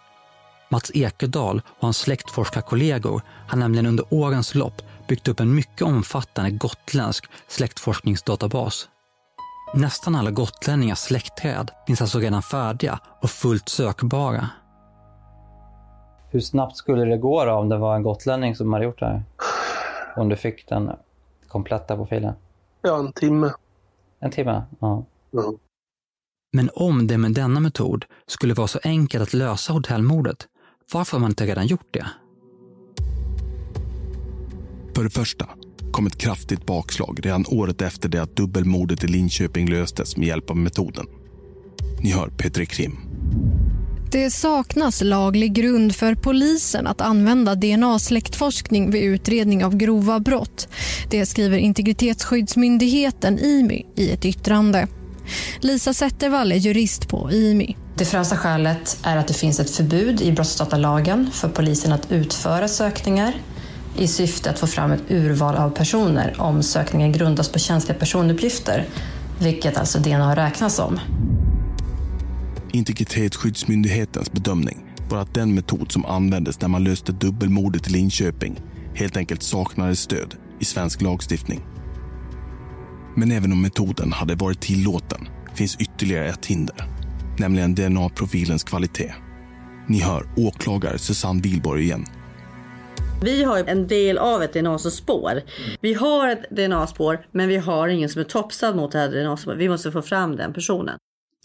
Mats 0.70 0.92
Ekedal 0.94 1.62
och 1.68 1.84
hans 1.84 1.98
släktforskarkollegor 1.98 3.22
har 3.48 3.58
nämligen 3.58 3.86
under 3.86 4.06
årens 4.10 4.56
lopp 4.56 4.82
byggt 5.08 5.28
upp 5.28 5.40
en 5.40 5.56
mycket 5.56 5.82
omfattande 5.82 6.52
gotländsk 6.52 7.26
släktforskningsdatabas. 7.48 8.88
Nästan 9.76 10.16
alla 10.16 10.32
gotlänningars 10.32 11.00
släktträd 11.00 11.72
finns 11.88 12.02
alltså 12.02 12.20
redan 12.20 12.42
färdiga 12.42 13.00
och 13.22 13.30
fullt 13.30 13.70
sökbara. 13.70 14.50
Hur 16.30 16.40
snabbt 16.40 16.78
skulle 16.78 17.06
det 17.06 17.18
gå 17.18 17.46
då 17.46 17.52
om 17.52 17.70
det 17.70 17.78
var 17.78 17.96
en 17.96 18.04
gotlänning 18.04 18.56
som 18.56 18.74
hade 18.74 18.86
gjort 18.86 19.00
det 19.00 19.06
här? 19.06 19.24
Om 20.16 20.30
du 20.30 20.36
fick 20.36 20.68
den 20.70 20.92
kompletta 21.48 21.96
profilen? 21.96 22.34
Ja, 22.82 23.00
en 23.00 23.14
timme. 23.14 23.52
En 24.20 24.32
timme? 24.32 24.64
Ja. 24.80 25.06
ja. 25.32 25.54
Men 26.54 26.70
om 26.76 27.08
det 27.08 27.18
med 27.18 27.32
denna 27.32 27.60
metod 27.60 28.06
skulle 28.28 28.54
vara 28.54 28.68
så 28.68 28.80
enkelt 28.84 29.24
att 29.24 29.34
lösa 29.34 29.74
hotellmordet, 29.74 30.48
varför 30.94 31.18
har 31.18 31.22
man 31.22 31.32
inte 31.32 31.46
redan 31.46 31.68
gjort 31.68 31.88
det? 31.92 32.06
För 34.96 35.04
det 35.04 35.10
första 35.10 35.50
kom 35.94 36.08
ett 36.08 36.18
kraftigt 36.18 36.66
bakslag 36.66 37.20
redan 37.24 37.46
året 37.48 37.82
efter 37.82 38.10
det 38.10 38.22
att 38.22 38.36
dubbelmordet 38.36 39.04
i 39.04 39.08
Linköping 39.08 39.70
löstes 39.70 40.18
med 40.18 40.28
hjälp 40.28 40.50
av 40.50 40.58
metoden. 40.58 41.06
Ni 42.00 42.12
hör 42.12 42.28
Petri 42.28 42.66
Krim. 42.66 42.98
Det 44.12 44.32
saknas 44.32 45.02
laglig 45.02 45.54
grund 45.54 45.96
för 45.96 46.16
polisen 46.16 46.88
att 46.88 47.02
använda 47.02 47.56
DNA-släktforskning 47.56 48.92
vid 48.92 49.04
utredning 49.04 49.66
av 49.66 49.76
grova 49.76 50.20
brott. 50.20 50.68
Det 51.10 51.26
skriver 51.26 51.58
Integritetsskyddsmyndigheten, 51.58 53.40
IMY, 53.40 53.86
i 53.96 54.12
ett 54.12 54.26
yttrande. 54.26 54.88
Lisa 55.60 55.94
Zettervall 55.94 56.52
är 56.52 56.56
jurist 56.56 57.08
på 57.08 57.32
IMY. 57.32 57.76
Det 57.98 58.06
främsta 58.06 58.38
skälet 58.38 59.00
är 59.04 59.18
att 59.18 59.28
det 59.28 59.34
finns 59.34 59.60
ett 59.60 59.70
förbud 59.70 60.22
i 60.22 60.32
brottsdatalagen 60.32 61.30
för 61.34 61.50
polisen 61.50 61.92
att 61.92 62.12
utföra 62.12 62.68
sökningar 62.68 63.34
i 63.98 64.08
syfte 64.08 64.50
att 64.50 64.60
få 64.60 64.68
fram 64.68 64.92
ett 64.92 65.04
urval 65.10 65.56
av 65.56 65.70
personer 65.70 66.36
om 66.38 66.64
sökningen 66.64 67.12
grundas 67.12 67.52
på 67.52 67.60
känsliga 67.60 68.00
personuppgifter, 68.00 68.86
vilket 69.40 69.78
alltså 69.78 70.00
DNA 70.00 70.36
räknas 70.36 70.76
som. 70.76 71.00
Integritetsskyddsmyndighetens 72.72 74.32
bedömning 74.32 74.86
var 75.10 75.18
att 75.18 75.34
den 75.34 75.56
metod 75.56 75.92
som 75.92 76.06
användes 76.06 76.62
när 76.62 76.68
man 76.68 76.84
löste 76.84 77.12
dubbelmordet 77.12 77.88
i 77.88 77.92
Linköping 77.92 78.62
helt 78.96 79.18
enkelt 79.18 79.44
saknade 79.44 79.96
stöd 79.96 80.36
i 80.60 80.66
svensk 80.66 81.02
lagstiftning. 81.02 81.62
Men 83.16 83.32
även 83.32 83.52
om 83.52 83.62
metoden 83.62 84.14
hade 84.14 84.36
varit 84.36 84.62
tillåten 84.62 85.28
finns 85.54 85.76
ytterligare 85.76 86.30
ett 86.30 86.46
hinder, 86.46 86.86
nämligen 87.40 87.76
DNA-profilens 87.76 88.64
kvalitet. 88.64 89.14
Ni 89.88 90.02
hör 90.02 90.26
åklagare 90.36 91.00
Susanne 91.00 91.42
Wilborg 91.42 91.84
igen 91.84 92.06
vi 93.24 93.44
har 93.44 93.64
en 93.64 93.88
del 93.88 94.18
av 94.18 94.44
ett 94.44 94.54
DNA-spår. 94.54 95.42
Vi 95.82 95.94
har 95.94 96.28
ett 96.28 96.50
DNA-spår, 96.50 97.26
men 97.32 97.50
vi 97.50 97.58
har 97.58 97.88
ingen 97.88 98.10
som 98.10 98.22
är 98.22 98.26
topsad 98.26 98.76
mot 98.76 98.92
det 98.92 99.00
här 99.00 99.10
DNA-spåret. 99.10 99.60
Vi 99.60 99.70
måste 99.70 99.92
få 99.92 100.02
fram 100.02 100.36
den 100.36 100.54
personen. 100.54 100.98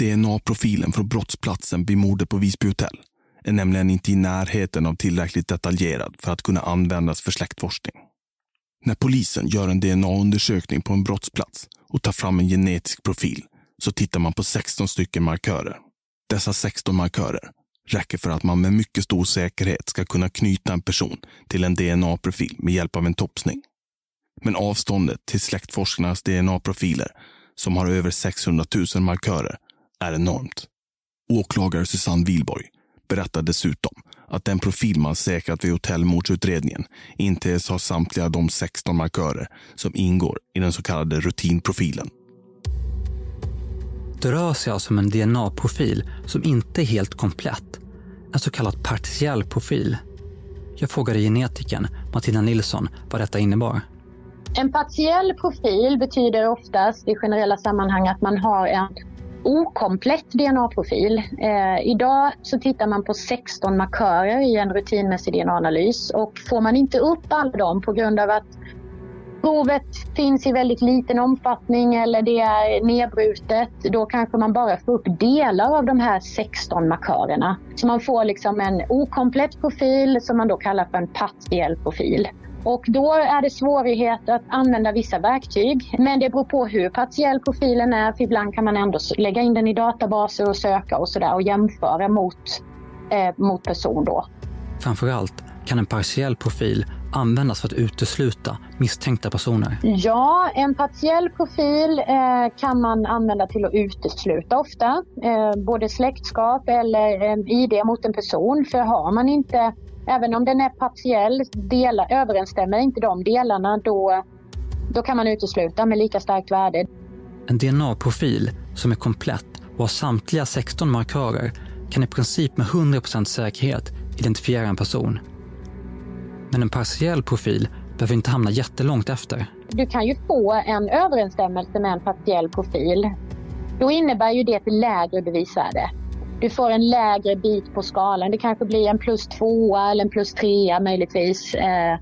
DNA-profilen 0.02 0.92
från 0.92 1.08
brottsplatsen 1.08 1.84
vid 1.84 1.98
mordet 1.98 2.28
på 2.28 2.36
Visby 2.36 2.66
hotell 2.66 3.00
är 3.44 3.52
nämligen 3.52 3.90
inte 3.90 4.12
i 4.12 4.16
närheten 4.16 4.86
av 4.86 4.94
tillräckligt 4.94 5.48
detaljerad 5.48 6.14
för 6.18 6.32
att 6.32 6.42
kunna 6.42 6.60
användas 6.60 7.20
för 7.20 7.30
släktforskning. 7.30 7.94
När 8.84 8.94
polisen 8.94 9.46
gör 9.46 9.68
en 9.68 9.80
DNA-undersökning 9.80 10.82
på 10.82 10.92
en 10.92 11.04
brottsplats 11.04 11.68
och 11.88 12.02
tar 12.02 12.12
fram 12.12 12.40
en 12.40 12.48
genetisk 12.48 13.02
profil 13.02 13.44
så 13.82 13.92
tittar 13.92 14.20
man 14.20 14.32
på 14.32 14.44
16 14.44 14.88
stycken 14.88 15.22
markörer. 15.22 15.76
Dessa 16.30 16.52
16 16.52 16.96
markörer 16.96 17.50
räcker 17.94 18.18
för 18.18 18.30
att 18.30 18.42
man 18.42 18.60
med 18.60 18.72
mycket 18.72 19.04
stor 19.04 19.24
säkerhet 19.24 19.88
ska 19.88 20.04
kunna 20.04 20.28
knyta 20.28 20.72
en 20.72 20.82
person 20.82 21.16
till 21.48 21.64
en 21.64 21.74
DNA-profil 21.74 22.56
med 22.58 22.74
hjälp 22.74 22.96
av 22.96 23.06
en 23.06 23.14
topsning. 23.14 23.62
Men 24.42 24.56
avståndet 24.56 25.26
till 25.26 25.40
släktforskarnas 25.40 26.22
DNA-profiler, 26.22 27.08
som 27.54 27.76
har 27.76 27.86
över 27.86 28.10
600 28.10 28.64
000 28.94 29.02
markörer, 29.02 29.56
är 30.00 30.12
enormt. 30.12 30.66
Åklagare 31.32 31.86
Susanne 31.86 32.24
Wilborg 32.24 32.66
berättar 33.08 33.42
dessutom 33.42 33.92
att 34.28 34.44
den 34.44 34.58
profil 34.58 35.00
man 35.00 35.16
säkrat 35.16 35.64
vid 35.64 35.72
hotellmordsutredningen 35.72 36.84
inte 37.16 37.50
ens 37.50 37.68
har 37.68 37.78
samtliga 37.78 38.28
de 38.28 38.48
16 38.48 38.96
markörer 38.96 39.48
som 39.74 39.92
ingår 39.94 40.38
i 40.54 40.60
den 40.60 40.72
så 40.72 40.82
kallade 40.82 41.20
rutinprofilen. 41.20 42.10
Det 44.22 44.32
rör 44.32 44.52
sig 44.52 44.72
alltså 44.72 44.90
om 44.94 44.98
en 44.98 45.10
DNA-profil 45.10 46.10
som 46.26 46.44
inte 46.44 46.82
är 46.82 46.84
helt 46.84 47.14
komplett. 47.14 47.80
En 48.32 48.38
så 48.38 48.50
kallad 48.50 48.84
partiell 48.84 49.44
profil. 49.44 49.96
Jag 50.76 50.90
frågade 50.90 51.18
genetikern 51.18 51.86
Martina 52.14 52.40
Nilsson 52.40 52.88
vad 53.10 53.20
detta 53.20 53.38
innebar. 53.38 53.80
En 54.56 54.72
partiell 54.72 55.34
profil 55.34 55.98
betyder 55.98 56.48
oftast 56.48 57.08
i 57.08 57.14
generella 57.14 57.56
sammanhang 57.56 58.08
att 58.08 58.20
man 58.20 58.38
har 58.38 58.66
en 58.66 58.88
okomplett 59.44 60.32
DNA-profil. 60.32 61.22
Eh, 61.38 61.86
idag 61.86 62.32
så 62.42 62.58
tittar 62.58 62.86
man 62.86 63.04
på 63.04 63.14
16 63.14 63.76
markörer 63.76 64.40
i 64.40 64.56
en 64.56 64.72
rutinmässig 64.72 65.32
DNA-analys 65.32 66.10
och 66.10 66.32
får 66.48 66.60
man 66.60 66.76
inte 66.76 66.98
upp 66.98 67.24
alla 67.28 67.50
dem 67.50 67.82
på 67.82 67.92
grund 67.92 68.20
av 68.20 68.30
att 68.30 68.46
provet 69.40 70.16
finns 70.16 70.46
i 70.46 70.52
väldigt 70.52 70.82
liten 70.82 71.18
omfattning 71.18 71.94
eller 71.94 72.22
det 72.22 72.40
är 72.40 72.84
nedbrutet, 72.84 73.68
då 73.82 74.06
kanske 74.06 74.36
man 74.36 74.52
bara 74.52 74.76
får 74.76 74.92
upp 74.92 75.06
delar 75.20 75.76
av 75.78 75.84
de 75.84 76.00
här 76.00 76.20
16 76.20 76.88
markörerna. 76.88 77.56
Så 77.74 77.86
man 77.86 78.00
får 78.00 78.24
liksom 78.24 78.60
en 78.60 78.82
okomplett 78.88 79.60
profil 79.60 80.18
som 80.22 80.36
man 80.36 80.48
då 80.48 80.56
kallar 80.56 80.84
för 80.84 80.98
en 80.98 81.08
partiell 81.08 81.76
profil. 81.76 82.28
Och 82.64 82.84
då 82.88 83.12
är 83.12 83.42
det 83.42 83.50
svårighet 83.50 84.28
att 84.28 84.42
använda 84.48 84.92
vissa 84.92 85.18
verktyg. 85.18 85.94
Men 85.98 86.20
det 86.20 86.30
beror 86.30 86.44
på 86.44 86.66
hur 86.66 86.90
partiell 86.90 87.40
profilen 87.40 87.92
är. 87.92 88.12
För 88.12 88.24
ibland 88.24 88.54
kan 88.54 88.64
man 88.64 88.76
ändå 88.76 88.98
lägga 89.18 89.42
in 89.42 89.54
den 89.54 89.68
i 89.68 89.74
databaser 89.74 90.48
och 90.48 90.56
söka 90.56 90.98
och 90.98 91.08
sådär 91.08 91.34
och 91.34 91.42
jämföra 91.42 92.08
mot, 92.08 92.62
eh, 93.10 93.34
mot 93.36 93.64
person 93.64 94.04
då. 94.04 94.26
Framförallt 94.80 95.44
kan 95.64 95.78
en 95.78 95.86
partiell 95.86 96.36
profil 96.36 96.84
användas 97.12 97.60
för 97.60 97.68
att 97.68 97.72
utesluta 97.72 98.58
misstänkta 98.78 99.30
personer? 99.30 99.78
Ja, 99.82 100.50
en 100.54 100.74
partiell 100.74 101.30
profil 101.30 101.98
eh, 101.98 102.56
kan 102.56 102.80
man 102.80 103.06
använda 103.06 103.46
till 103.46 103.64
att 103.64 103.74
utesluta 103.74 104.58
ofta. 104.58 105.04
Eh, 105.22 105.62
både 105.64 105.88
släktskap 105.88 106.68
eller 106.68 107.22
eh, 107.22 107.62
ID 107.62 107.72
mot 107.84 108.04
en 108.04 108.12
person. 108.12 108.64
För 108.70 108.78
har 108.78 109.12
man 109.12 109.28
inte, 109.28 109.72
även 110.06 110.34
om 110.34 110.44
den 110.44 110.60
är 110.60 110.68
partiell, 110.68 111.42
delar, 111.52 112.12
överensstämmer 112.12 112.78
inte 112.78 113.00
de 113.00 113.24
delarna 113.24 113.78
då, 113.78 114.24
då 114.94 115.02
kan 115.02 115.16
man 115.16 115.28
utesluta 115.28 115.86
med 115.86 115.98
lika 115.98 116.20
starkt 116.20 116.50
värde. 116.50 116.86
En 117.46 117.58
DNA-profil 117.58 118.50
som 118.74 118.90
är 118.90 118.96
komplett 118.96 119.46
och 119.72 119.78
har 119.78 119.86
samtliga 119.86 120.46
16 120.46 120.90
markörer 120.90 121.52
kan 121.90 122.02
i 122.02 122.06
princip 122.06 122.56
med 122.56 122.66
100% 122.66 123.24
säkerhet 123.24 123.92
identifiera 124.18 124.66
en 124.66 124.76
person. 124.76 125.18
Men 126.50 126.62
en 126.62 126.68
partiell 126.68 127.22
profil 127.22 127.68
behöver 127.98 128.14
inte 128.14 128.30
hamna 128.30 128.50
jättelångt 128.50 129.08
efter. 129.08 129.46
Du 129.68 129.86
kan 129.86 130.06
ju 130.06 130.14
få 130.26 130.52
en 130.52 130.88
överensstämmelse 130.88 131.80
med 131.80 131.92
en 131.92 132.00
partiell 132.00 132.48
profil. 132.48 133.10
Då 133.80 133.90
innebär 133.90 134.30
ju 134.30 134.42
det 134.42 134.54
ett 134.54 134.72
lägre 134.72 135.22
bevisvärde. 135.22 135.90
Du 136.40 136.50
får 136.50 136.70
en 136.70 136.88
lägre 136.88 137.36
bit 137.36 137.74
på 137.74 137.82
skalan. 137.82 138.30
Det 138.30 138.38
kanske 138.38 138.64
blir 138.64 138.88
en 138.88 138.98
plus 138.98 139.26
tvåa 139.26 139.90
eller 139.90 140.04
en 140.04 140.10
plus 140.10 140.34
trea 140.34 140.80
möjligtvis 140.80 141.54
eh, 141.54 141.98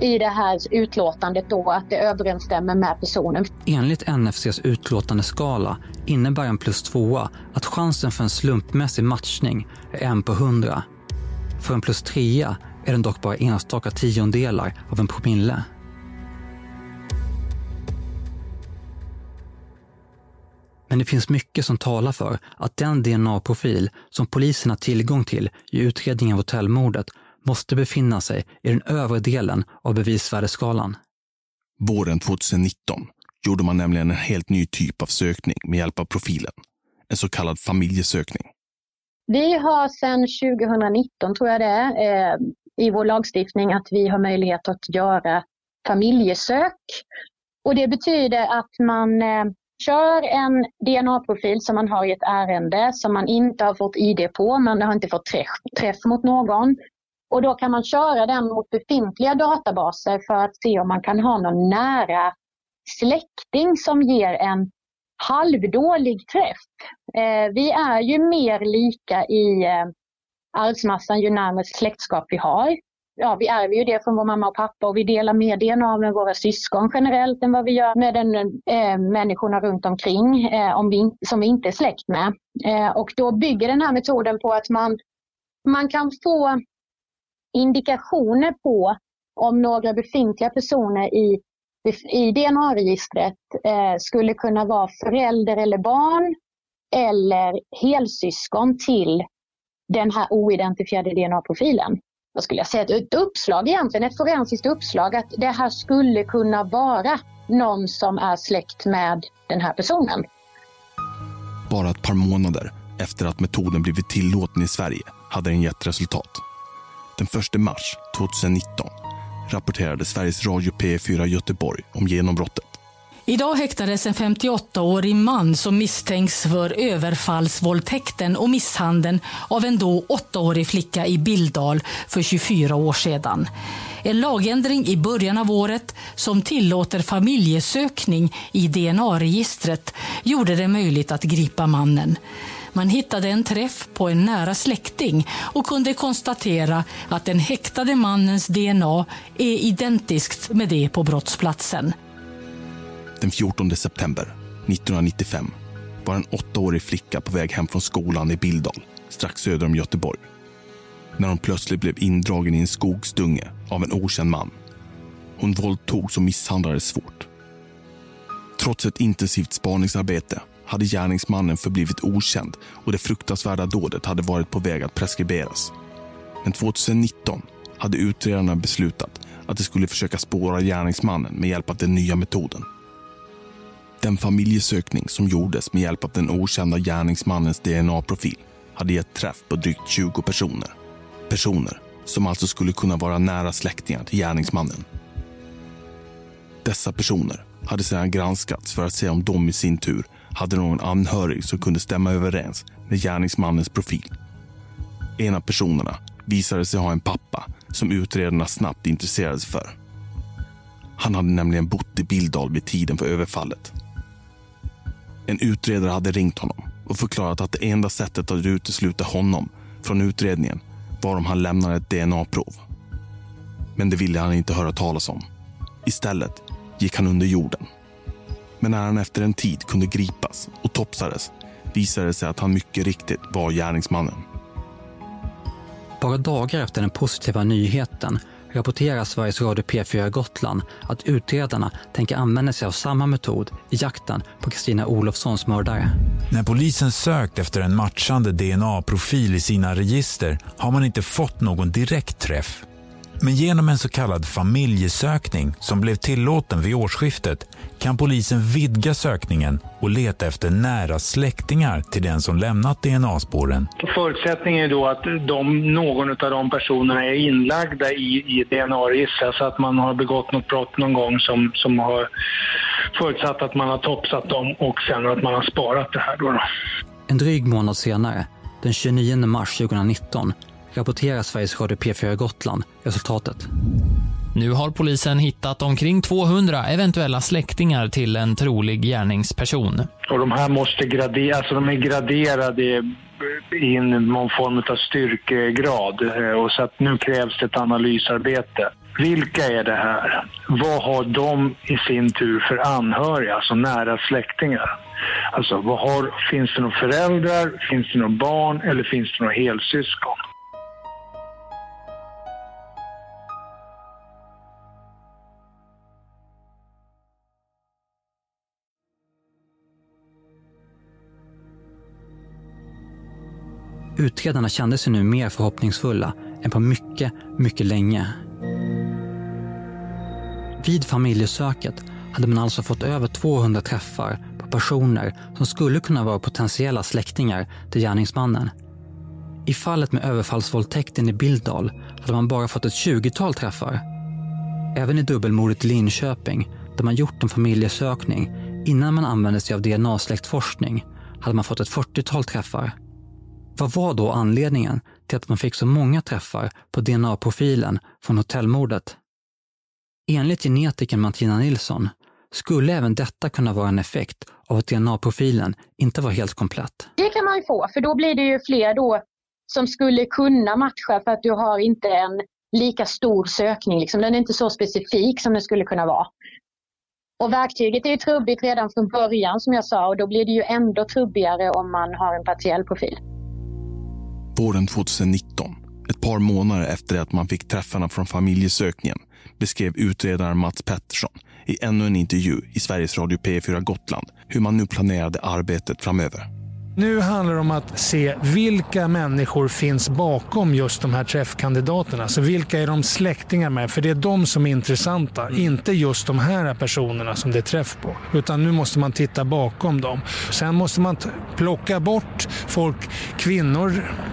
i 0.00 0.18
det 0.18 0.28
här 0.28 0.58
utlåtandet 0.70 1.44
då 1.48 1.70
att 1.70 1.90
det 1.90 1.96
överensstämmer 1.96 2.74
med 2.74 3.00
personen. 3.00 3.44
Enligt 3.66 4.08
NFCs 4.08 4.58
utlåtandeskala 4.58 5.76
innebär 6.06 6.44
en 6.44 6.58
plus 6.58 6.82
tvåa 6.82 7.30
att 7.54 7.66
chansen 7.66 8.10
för 8.10 8.24
en 8.24 8.30
slumpmässig 8.30 9.04
matchning 9.04 9.66
är 9.92 10.06
en 10.06 10.22
på 10.22 10.32
hundra. 10.32 10.82
För 11.60 11.74
en 11.74 11.80
plus 11.80 12.02
trea 12.02 12.56
är 12.86 12.92
den 12.92 13.02
dock 13.02 13.20
bara 13.20 13.36
enstaka 13.36 13.90
tiondelar 13.90 14.74
av 14.90 15.00
en 15.00 15.06
promille. 15.06 15.64
Men 20.88 20.98
det 20.98 21.04
finns 21.04 21.28
mycket 21.28 21.66
som 21.66 21.78
talar 21.78 22.12
för 22.12 22.38
att 22.56 22.76
den 22.76 23.02
DNA-profil 23.02 23.90
som 24.10 24.26
polisen 24.26 24.70
har 24.70 24.76
tillgång 24.76 25.24
till 25.24 25.50
i 25.72 25.80
utredningen 25.80 26.34
av 26.34 26.38
hotellmordet 26.38 27.06
måste 27.46 27.76
befinna 27.76 28.20
sig 28.20 28.44
i 28.62 28.68
den 28.68 28.82
övre 28.82 29.18
delen 29.18 29.64
av 29.82 29.94
bevisvärdeskalan. 29.94 30.96
Våren 31.78 32.18
2019 32.18 33.06
gjorde 33.46 33.64
man 33.64 33.76
nämligen 33.76 34.10
en 34.10 34.16
helt 34.16 34.50
ny 34.50 34.66
typ 34.66 35.02
av 35.02 35.06
sökning 35.06 35.56
med 35.64 35.78
hjälp 35.78 35.98
av 35.98 36.04
profilen. 36.04 36.52
En 37.08 37.16
så 37.16 37.28
kallad 37.28 37.58
familjesökning. 37.58 38.42
Vi 39.26 39.58
har 39.58 39.88
sedan 39.88 40.20
2019, 40.20 41.34
tror 41.34 41.50
jag 41.50 41.60
det 41.60 41.64
är, 41.64 42.32
eh, 42.32 42.38
i 42.76 42.90
vår 42.90 43.04
lagstiftning 43.04 43.72
att 43.72 43.88
vi 43.90 44.08
har 44.08 44.18
möjlighet 44.18 44.68
att 44.68 44.94
göra 44.94 45.44
familjesök. 45.86 46.80
Och 47.64 47.74
det 47.74 47.88
betyder 47.88 48.58
att 48.58 48.70
man 48.78 49.22
eh, 49.22 49.44
kör 49.84 50.22
en 50.22 50.64
DNA-profil 50.86 51.60
som 51.60 51.74
man 51.74 51.88
har 51.88 52.04
i 52.04 52.12
ett 52.12 52.22
ärende 52.22 52.90
som 52.94 53.12
man 53.12 53.28
inte 53.28 53.64
har 53.64 53.74
fått 53.74 53.96
ID 53.96 54.32
på, 54.34 54.58
man 54.58 54.82
har 54.82 54.92
inte 54.92 55.08
fått 55.08 55.24
träff, 55.24 55.78
träff 55.78 56.04
mot 56.04 56.24
någon. 56.24 56.76
Och 57.30 57.42
då 57.42 57.54
kan 57.54 57.70
man 57.70 57.84
köra 57.84 58.26
den 58.26 58.44
mot 58.44 58.70
befintliga 58.70 59.34
databaser 59.34 60.20
för 60.26 60.34
att 60.34 60.62
se 60.62 60.80
om 60.80 60.88
man 60.88 61.02
kan 61.02 61.20
ha 61.20 61.38
någon 61.38 61.68
nära 61.68 62.32
släkting 62.98 63.76
som 63.76 64.02
ger 64.02 64.32
en 64.32 64.70
halvdålig 65.16 66.28
träff. 66.28 66.66
Eh, 67.14 67.52
vi 67.52 67.70
är 67.70 68.00
ju 68.00 68.18
mer 68.18 68.60
lika 68.60 69.24
i 69.24 69.64
eh, 69.64 69.86
arvsmassan 70.56 71.20
ju 71.20 71.30
närmare 71.30 71.64
släktskap 71.64 72.24
vi 72.28 72.36
har. 72.36 72.76
Ja, 73.18 73.36
vi 73.40 73.48
ärver 73.48 73.74
ju 73.74 73.84
det 73.84 74.04
från 74.04 74.16
vår 74.16 74.24
mamma 74.24 74.48
och 74.48 74.54
pappa 74.54 74.86
och 74.86 74.96
vi 74.96 75.04
delar 75.04 75.32
mer 75.32 75.56
DNA 75.56 75.98
med 75.98 76.12
våra 76.12 76.34
syskon 76.34 76.90
generellt 76.94 77.42
än 77.42 77.52
vad 77.52 77.64
vi 77.64 77.72
gör 77.72 77.94
med 77.94 78.14
den, 78.14 78.34
eh, 78.66 78.98
människorna 78.98 79.60
runt 79.60 79.86
omkring 79.86 80.46
eh, 80.46 80.76
om 80.76 80.90
vi, 80.90 81.10
som 81.26 81.40
vi 81.40 81.46
inte 81.46 81.68
är 81.68 81.72
släkt 81.72 82.08
med. 82.08 82.34
Eh, 82.64 82.96
och 82.96 83.12
då 83.16 83.32
bygger 83.32 83.68
den 83.68 83.82
här 83.82 83.92
metoden 83.92 84.38
på 84.38 84.52
att 84.52 84.70
man, 84.70 84.98
man 85.68 85.88
kan 85.88 86.10
få 86.24 86.60
indikationer 87.56 88.52
på 88.62 88.96
om 89.40 89.62
några 89.62 89.92
befintliga 89.92 90.50
personer 90.50 91.14
i, 91.14 91.40
i 92.12 92.32
DNA-registret 92.32 93.34
eh, 93.64 93.94
skulle 93.98 94.34
kunna 94.34 94.64
vara 94.64 94.88
förälder 95.04 95.56
eller 95.56 95.78
barn 95.78 96.34
eller 96.96 97.60
helsyskon 97.80 98.78
till 98.78 99.24
den 99.88 100.10
här 100.10 100.26
oidentifierade 100.30 101.10
DNA-profilen. 101.10 101.98
Vad 102.32 102.44
skulle 102.44 102.60
jag 102.60 102.66
säga? 102.66 102.82
Ett 102.82 103.14
uppslag 103.14 103.68
egentligen, 103.68 104.04
ett 104.06 104.16
forensiskt 104.16 104.66
uppslag 104.66 105.16
att 105.16 105.34
det 105.38 105.46
här 105.46 105.70
skulle 105.70 106.24
kunna 106.24 106.64
vara 106.64 107.20
någon 107.48 107.88
som 107.88 108.18
är 108.18 108.36
släkt 108.36 108.86
med 108.86 109.24
den 109.46 109.60
här 109.60 109.72
personen. 109.72 110.24
Bara 111.70 111.90
ett 111.90 112.02
par 112.02 112.14
månader 112.14 112.72
efter 112.98 113.26
att 113.26 113.40
metoden 113.40 113.82
blivit 113.82 114.08
tillåten 114.08 114.62
i 114.62 114.68
Sverige 114.68 115.02
hade 115.30 115.50
den 115.50 115.62
gett 115.62 115.86
resultat. 115.86 116.30
Den 117.18 117.26
1 117.40 117.60
mars 117.60 117.96
2019 118.16 118.88
rapporterade 119.50 120.04
Sveriges 120.04 120.46
Radio 120.46 120.72
P4 120.72 121.26
Göteborg 121.26 121.82
om 121.92 122.06
genombrottet. 122.06 122.75
Idag 123.28 123.54
häktades 123.54 124.06
en 124.06 124.14
58-årig 124.14 125.16
man 125.16 125.56
som 125.56 125.78
misstänks 125.78 126.42
för 126.42 126.80
överfallsvåldtäkten 126.80 128.36
och 128.36 128.50
misshandeln 128.50 129.20
av 129.48 129.64
en 129.64 129.78
då 129.78 130.04
8-årig 130.08 130.66
flicka 130.66 131.06
i 131.06 131.18
Bildal 131.18 131.80
för 132.08 132.22
24 132.22 132.74
år 132.74 132.92
sedan. 132.92 133.48
En 134.02 134.20
lagändring 134.20 134.86
i 134.86 134.96
början 134.96 135.38
av 135.38 135.50
året 135.50 135.94
som 136.14 136.42
tillåter 136.42 137.00
familjesökning 137.00 138.34
i 138.52 138.68
DNA-registret 138.68 139.94
gjorde 140.22 140.56
det 140.56 140.68
möjligt 140.68 141.12
att 141.12 141.22
gripa 141.22 141.66
mannen. 141.66 142.18
Man 142.72 142.88
hittade 142.88 143.28
en 143.28 143.44
träff 143.44 143.88
på 143.94 144.08
en 144.08 144.24
nära 144.24 144.54
släkting 144.54 145.28
och 145.38 145.66
kunde 145.66 145.94
konstatera 145.94 146.84
att 147.08 147.24
den 147.24 147.38
häktade 147.38 147.94
mannens 147.94 148.46
DNA 148.46 149.04
är 149.38 149.58
identiskt 149.58 150.50
med 150.50 150.68
det 150.68 150.88
på 150.88 151.02
brottsplatsen. 151.02 151.92
Den 153.20 153.30
14 153.30 153.76
september 153.76 154.22
1995 154.66 155.50
var 156.04 156.14
en 156.14 156.24
åttaårig 156.30 156.82
flicka 156.82 157.20
på 157.20 157.32
väg 157.32 157.52
hem 157.52 157.66
från 157.66 157.80
skolan 157.80 158.30
i 158.30 158.36
Bildal, 158.36 158.84
strax 159.08 159.42
söder 159.42 159.66
om 159.66 159.74
Göteborg. 159.74 160.20
När 161.16 161.28
hon 161.28 161.38
plötsligt 161.38 161.80
blev 161.80 161.94
indragen 161.98 162.54
i 162.54 162.60
en 162.60 162.66
skogsdunge 162.66 163.50
av 163.70 163.84
en 163.84 163.92
okänd 163.92 164.30
man. 164.30 164.50
Hon 165.38 165.52
våldtogs 165.52 166.16
och 166.16 166.22
misshandlades 166.22 166.84
svårt. 166.84 167.28
Trots 168.60 168.86
ett 168.86 169.00
intensivt 169.00 169.52
spaningsarbete 169.52 170.40
hade 170.66 170.84
gärningsmannen 170.84 171.56
förblivit 171.56 172.04
okänd 172.04 172.56
och 172.62 172.92
det 172.92 172.98
fruktansvärda 172.98 173.66
dådet 173.66 174.06
hade 174.06 174.22
varit 174.22 174.50
på 174.50 174.58
väg 174.58 174.82
att 174.82 174.94
preskriberas. 174.94 175.72
Men 176.44 176.52
2019 176.52 177.42
hade 177.78 177.98
utredarna 177.98 178.56
beslutat 178.56 179.20
att 179.46 179.56
de 179.56 179.64
skulle 179.64 179.86
försöka 179.86 180.18
spåra 180.18 180.60
gärningsmannen 180.60 181.34
med 181.34 181.50
hjälp 181.50 181.70
av 181.70 181.76
den 181.76 181.94
nya 181.94 182.16
metoden. 182.16 182.62
Den 184.00 184.16
familjesökning 184.16 185.08
som 185.08 185.28
gjordes 185.28 185.72
med 185.72 185.82
hjälp 185.82 186.04
av 186.04 186.10
den 186.14 186.30
okända 186.30 186.78
gärningsmannens 186.78 187.60
DNA-profil 187.60 188.38
hade 188.74 188.92
gett 188.92 189.14
träff 189.14 189.36
på 189.48 189.56
drygt 189.56 189.88
20 189.88 190.22
personer. 190.22 190.70
Personer 191.28 191.80
som 192.04 192.26
alltså 192.26 192.46
skulle 192.46 192.72
kunna 192.72 192.96
vara 192.96 193.18
nära 193.18 193.52
släktingar 193.52 194.04
till 194.04 194.18
gärningsmannen. 194.18 194.84
Dessa 196.62 196.92
personer 196.92 197.44
hade 197.64 197.84
sedan 197.84 198.10
granskats 198.10 198.72
för 198.72 198.86
att 198.86 198.92
se 198.92 199.08
om 199.08 199.24
de 199.24 199.48
i 199.48 199.52
sin 199.52 199.78
tur 199.78 200.04
hade 200.32 200.56
någon 200.56 200.80
anhörig 200.80 201.44
som 201.44 201.58
kunde 201.58 201.80
stämma 201.80 202.12
överens 202.12 202.64
med 202.88 203.02
gärningsmannens 203.02 203.68
profil. 203.68 204.12
En 205.18 205.34
av 205.34 205.40
personerna 205.40 205.96
visade 206.24 206.64
sig 206.64 206.80
ha 206.80 206.92
en 206.92 207.00
pappa 207.00 207.46
som 207.68 207.92
utredarna 207.92 208.46
snabbt 208.46 208.86
intresserade 208.86 209.40
sig 209.40 209.50
för. 209.50 209.70
Han 210.98 211.14
hade 211.14 211.28
nämligen 211.28 211.68
bott 211.68 211.98
i 211.98 212.04
Bildal 212.04 212.52
vid 212.52 212.64
tiden 212.64 212.98
för 212.98 213.06
överfallet. 213.06 213.72
En 215.26 215.40
utredare 215.40 215.90
hade 215.90 216.12
ringt 216.12 216.38
honom 216.38 216.62
och 216.86 216.96
förklarat 216.96 217.40
att 217.40 217.52
det 217.52 217.70
enda 217.70 217.88
sättet 217.88 218.30
att 218.30 218.46
utesluta 218.46 219.04
honom 219.04 219.48
från 219.82 220.00
utredningen 220.00 220.60
var 221.02 221.16
om 221.16 221.26
han 221.26 221.42
lämnade 221.42 221.76
ett 221.76 221.90
DNA-prov. 221.90 222.54
Men 223.76 223.90
det 223.90 223.96
ville 223.96 224.20
han 224.20 224.32
inte 224.32 224.54
höra 224.54 224.72
talas 224.72 225.08
om. 225.08 225.22
Istället 225.86 226.42
gick 226.78 226.96
han 226.96 227.06
under 227.06 227.26
jorden. 227.26 227.66
Men 228.60 228.70
när 228.70 228.82
han 228.84 228.98
efter 228.98 229.22
en 229.22 229.34
tid 229.34 229.64
kunde 229.64 229.86
gripas 229.86 230.48
och 230.62 230.72
topsades 230.72 231.30
visade 231.74 232.06
det 232.06 232.14
sig 232.14 232.28
att 232.28 232.40
han 232.40 232.54
mycket 232.54 232.84
riktigt 232.84 233.20
var 233.34 233.50
gärningsmannen. 233.50 234.14
Bara 236.00 236.16
dagar 236.16 236.60
efter 236.60 236.80
den 236.80 236.90
positiva 236.90 237.44
nyheten 237.44 238.18
rapporterar 238.56 239.04
Sveriges 239.04 239.40
Radio 239.40 239.64
P4 239.64 240.10
Gotland 240.10 240.62
att 240.82 241.02
utredarna 241.02 241.70
tänker 241.94 242.16
använda 242.16 242.52
sig 242.52 242.66
av 242.66 242.72
samma 242.72 243.06
metod 243.06 243.50
i 243.70 243.76
jakten 243.76 244.22
på 244.40 244.50
Kristina 244.50 244.86
Olofssons 244.86 245.46
mördare. 245.46 245.90
När 246.32 246.42
polisen 246.42 246.92
sökt 246.92 247.38
efter 247.38 247.60
en 247.60 247.76
matchande 247.76 248.32
DNA-profil 248.32 249.34
i 249.34 249.40
sina 249.40 249.74
register 249.74 250.38
har 250.56 250.70
man 250.70 250.84
inte 250.84 251.02
fått 251.02 251.40
någon 251.40 251.72
direkt 251.72 252.18
träff. 252.18 252.64
Men 253.20 253.34
genom 253.34 253.68
en 253.68 253.78
så 253.78 253.88
kallad 253.88 254.26
familjesökning 254.26 255.54
som 255.60 255.80
blev 255.80 255.96
tillåten 255.96 256.62
vid 256.62 256.74
årsskiftet 256.74 257.46
kan 257.78 257.96
polisen 257.96 258.40
vidga 258.40 258.94
sökningen 258.94 259.60
och 259.80 259.90
leta 259.90 260.26
efter 260.26 260.50
nära 260.50 260.98
släktingar 260.98 261.80
till 261.80 262.02
den 262.02 262.20
som 262.20 262.36
lämnat 262.36 262.82
DNA-spåren. 262.82 263.66
Förutsättningen 263.94 264.64
är 264.64 264.68
då 264.68 264.86
att 264.86 265.02
de, 265.28 265.74
någon 265.74 266.10
av 266.10 266.30
de 266.30 266.50
personerna 266.50 267.04
är 267.04 267.14
inlagda 267.14 267.92
i, 267.92 268.24
i 268.26 268.44
DNA-register 268.50 269.32
så 269.32 269.44
att 269.44 269.58
man 269.58 269.78
har 269.78 269.94
begått 269.94 270.32
något 270.32 270.48
brott 270.48 270.78
någon 270.78 270.92
gång 270.92 271.18
som, 271.18 271.52
som 271.54 271.78
har 271.78 272.08
förutsatt 272.98 273.42
att 273.42 273.54
man 273.54 273.68
har 273.68 273.78
topsat 273.78 274.28
dem 274.28 274.54
och 274.58 274.80
sen 274.88 275.06
att 275.06 275.22
man 275.22 275.34
har 275.34 275.42
sparat 275.42 275.92
det 275.92 276.00
här. 276.00 276.16
Då, 276.16 276.32
då. 276.32 276.40
En 277.08 277.18
dryg 277.18 277.46
månad 277.46 277.76
senare, 277.76 278.26
den 278.62 278.72
29 278.72 279.16
mars 279.16 279.58
2019, 279.58 280.32
rapporterar 280.74 281.22
Sveriges 281.22 281.60
Radio 281.60 281.76
P4 281.76 282.14
Gotland 282.14 282.64
resultatet. 282.82 283.48
Nu 284.36 284.50
har 284.52 284.70
polisen 284.70 285.18
hittat 285.18 285.62
omkring 285.62 286.02
200 286.02 286.64
eventuella 286.64 287.20
släktingar 287.20 287.88
till 287.88 288.16
en 288.16 288.36
trolig 288.36 288.82
gärningsperson. 288.82 289.80
Och 290.10 290.18
de 290.18 290.30
här 290.30 290.48
måste 290.48 290.86
graderas, 290.86 291.38
alltså 291.38 291.54
de 291.54 291.68
är 291.68 291.74
graderade 291.74 292.62
i 293.62 293.80
någon 293.80 294.30
form 294.30 294.58
av 294.58 294.76
styrkegrad. 294.76 296.02
Eh, 296.02 296.42
och 296.42 296.50
så 296.50 296.62
att 296.62 296.80
nu 296.80 296.98
krävs 296.98 297.38
det 297.38 297.46
ett 297.46 297.56
analysarbete. 297.56 298.70
Vilka 298.98 299.44
är 299.44 299.64
det 299.64 299.76
här? 299.76 300.26
Vad 300.48 300.82
har 300.82 301.04
de 301.04 301.54
i 301.62 301.76
sin 301.76 302.12
tur 302.12 302.40
för 302.48 302.76
anhöriga, 302.78 303.34
alltså 303.34 303.54
nära 303.54 303.98
släktingar? 304.08 304.78
Alltså, 305.32 305.60
vad 305.60 305.78
har, 305.78 306.30
finns 306.30 306.54
det 306.54 306.62
några 306.62 306.76
föräldrar, 306.76 307.68
finns 307.70 307.92
det 307.92 307.98
några 307.98 308.16
barn 308.16 308.60
eller 308.60 308.84
finns 308.84 309.08
det 309.12 309.24
några 309.24 309.34
helsyskon? 309.34 310.25
Utredarna 323.98 324.48
kände 324.48 324.78
sig 324.78 324.92
nu 324.92 325.02
mer 325.02 325.28
förhoppningsfulla 325.28 326.14
än 326.42 326.50
på 326.50 326.60
mycket, 326.60 327.12
mycket 327.38 327.66
länge. 327.66 328.06
Vid 330.66 330.84
familjesöket 330.84 331.84
hade 332.12 332.26
man 332.26 332.38
alltså 332.38 332.62
fått 332.62 332.82
över 332.82 333.06
200 333.06 333.60
träffar 333.60 334.26
på 334.38 334.46
personer 334.46 335.14
som 335.36 335.46
skulle 335.46 335.80
kunna 335.80 336.04
vara 336.04 336.18
potentiella 336.18 336.82
släktingar 336.82 337.46
till 337.70 337.80
gärningsmannen. 337.80 338.50
I 339.46 339.54
fallet 339.54 339.92
med 339.92 340.04
överfallsvåldtäkten 340.04 341.08
i 341.08 341.12
Bildal 341.12 341.72
hade 342.00 342.12
man 342.12 342.28
bara 342.28 342.48
fått 342.48 342.64
ett 342.64 342.72
20-tal 342.72 343.34
träffar. 343.34 343.80
Även 344.76 344.98
i 344.98 345.02
dubbelmordet 345.02 345.64
i 345.64 345.68
Linköping, 345.68 346.48
där 346.76 346.84
man 346.84 346.94
gjort 346.94 347.22
en 347.22 347.28
familjesökning 347.28 348.30
innan 348.66 348.94
man 348.94 349.04
använde 349.04 349.40
sig 349.40 349.54
av 349.54 349.62
DNA-släktforskning, 349.62 350.84
hade 351.20 351.36
man 351.36 351.44
fått 351.44 351.60
ett 351.60 351.68
40-tal 351.68 352.24
träffar. 352.24 352.72
Vad 353.58 353.70
var 353.70 353.94
då 353.94 354.10
anledningen 354.10 354.80
till 355.06 355.16
att 355.16 355.28
man 355.28 355.38
fick 355.38 355.54
så 355.54 355.66
många 355.66 356.02
träffar 356.02 356.50
på 356.70 356.80
DNA-profilen 356.80 357.78
från 358.04 358.16
hotellmordet? 358.16 358.96
Enligt 360.10 360.42
genetikern 360.42 361.00
Martina 361.00 361.38
Nilsson 361.38 361.88
skulle 362.30 362.72
även 362.72 362.94
detta 362.94 363.28
kunna 363.28 363.52
vara 363.52 363.68
en 363.68 363.78
effekt 363.78 364.24
av 364.46 364.56
att 364.56 364.66
DNA-profilen 364.66 365.54
inte 365.78 366.00
var 366.00 366.10
helt 366.10 366.34
komplett. 366.34 366.88
Det 366.94 367.08
kan 367.08 367.24
man 367.24 367.36
ju 367.36 367.42
få, 367.42 367.68
för 367.74 367.80
då 367.80 367.94
blir 367.94 368.14
det 368.14 368.22
ju 368.22 368.40
fler 368.46 368.74
då 368.74 369.02
som 369.52 369.66
skulle 369.66 370.06
kunna 370.06 370.56
matcha 370.56 371.00
för 371.04 371.10
att 371.10 371.22
du 371.22 371.30
har 371.30 371.58
inte 371.58 371.88
en 371.88 372.20
lika 372.56 372.86
stor 372.86 373.24
sökning. 373.24 373.80
Liksom. 373.80 374.00
Den 374.00 374.14
är 374.14 374.18
inte 374.18 374.32
så 374.32 374.50
specifik 374.50 375.20
som 375.20 375.32
den 375.32 375.42
skulle 375.42 375.64
kunna 375.64 375.86
vara. 375.86 376.06
Och 377.24 377.32
verktyget 377.32 377.86
är 377.86 377.90
ju 377.90 377.96
trubbigt 377.96 378.42
redan 378.42 378.70
från 378.70 378.88
början 378.88 379.40
som 379.40 379.52
jag 379.52 379.64
sa 379.64 379.86
och 379.86 379.96
då 379.96 380.06
blir 380.06 380.24
det 380.24 380.32
ju 380.32 380.42
ändå 380.42 380.84
trubbigare 380.84 381.50
om 381.50 381.72
man 381.72 381.94
har 381.94 382.14
en 382.14 382.24
partiell 382.24 382.64
profil. 382.64 382.98
Våren 384.38 384.66
2019, 384.66 385.56
ett 385.90 386.00
par 386.00 386.18
månader 386.18 386.66
efter 386.66 386.98
att 386.98 387.12
man 387.12 387.28
fick 387.28 387.48
träffarna 387.48 387.88
från 387.88 388.06
familjesökningen, 388.06 388.98
beskrev 389.38 389.76
utredaren 389.76 390.38
Mats 390.38 390.62
Pettersson 390.62 391.10
i 391.46 391.64
ännu 391.64 391.86
en 391.86 391.96
intervju 391.96 392.40
i 392.52 392.60
Sveriges 392.60 392.98
Radio 392.98 393.18
P4 393.18 393.60
Gotland 393.60 394.06
hur 394.28 394.40
man 394.40 394.56
nu 394.56 394.66
planerade 394.66 395.20
arbetet 395.20 395.82
framöver. 395.82 396.45
Nu 396.78 397.00
handlar 397.00 397.34
det 397.34 397.40
om 397.40 397.50
att 397.50 397.78
se 397.78 398.14
vilka 398.22 398.88
människor 398.88 399.48
finns 399.48 399.88
bakom 399.88 400.54
just 400.54 400.82
de 400.82 400.94
här 400.94 401.04
träffkandidaterna. 401.04 402.08
Så 402.08 402.20
vilka 402.20 402.58
är 402.58 402.66
de 402.66 402.82
släktingar 402.82 403.50
med? 403.50 403.70
För 403.70 403.80
det 403.80 403.90
är 403.90 403.94
de 403.94 404.26
som 404.26 404.46
är 404.46 404.50
intressanta, 404.50 405.30
inte 405.30 405.72
just 405.72 406.06
de 406.06 406.18
här 406.18 406.54
personerna 406.54 407.16
som 407.16 407.30
det 407.30 407.38
är 407.38 407.42
träff 407.42 407.78
på. 407.82 407.96
Utan 408.18 408.44
nu 408.44 408.52
måste 408.52 408.78
man 408.78 408.92
titta 408.92 409.24
bakom 409.24 409.80
dem. 409.80 410.00
Sen 410.30 410.54
måste 410.54 410.80
man 410.80 410.96
plocka 411.36 411.80
bort 411.80 412.28
folk, 412.46 412.76
kvinnor. 413.18 413.72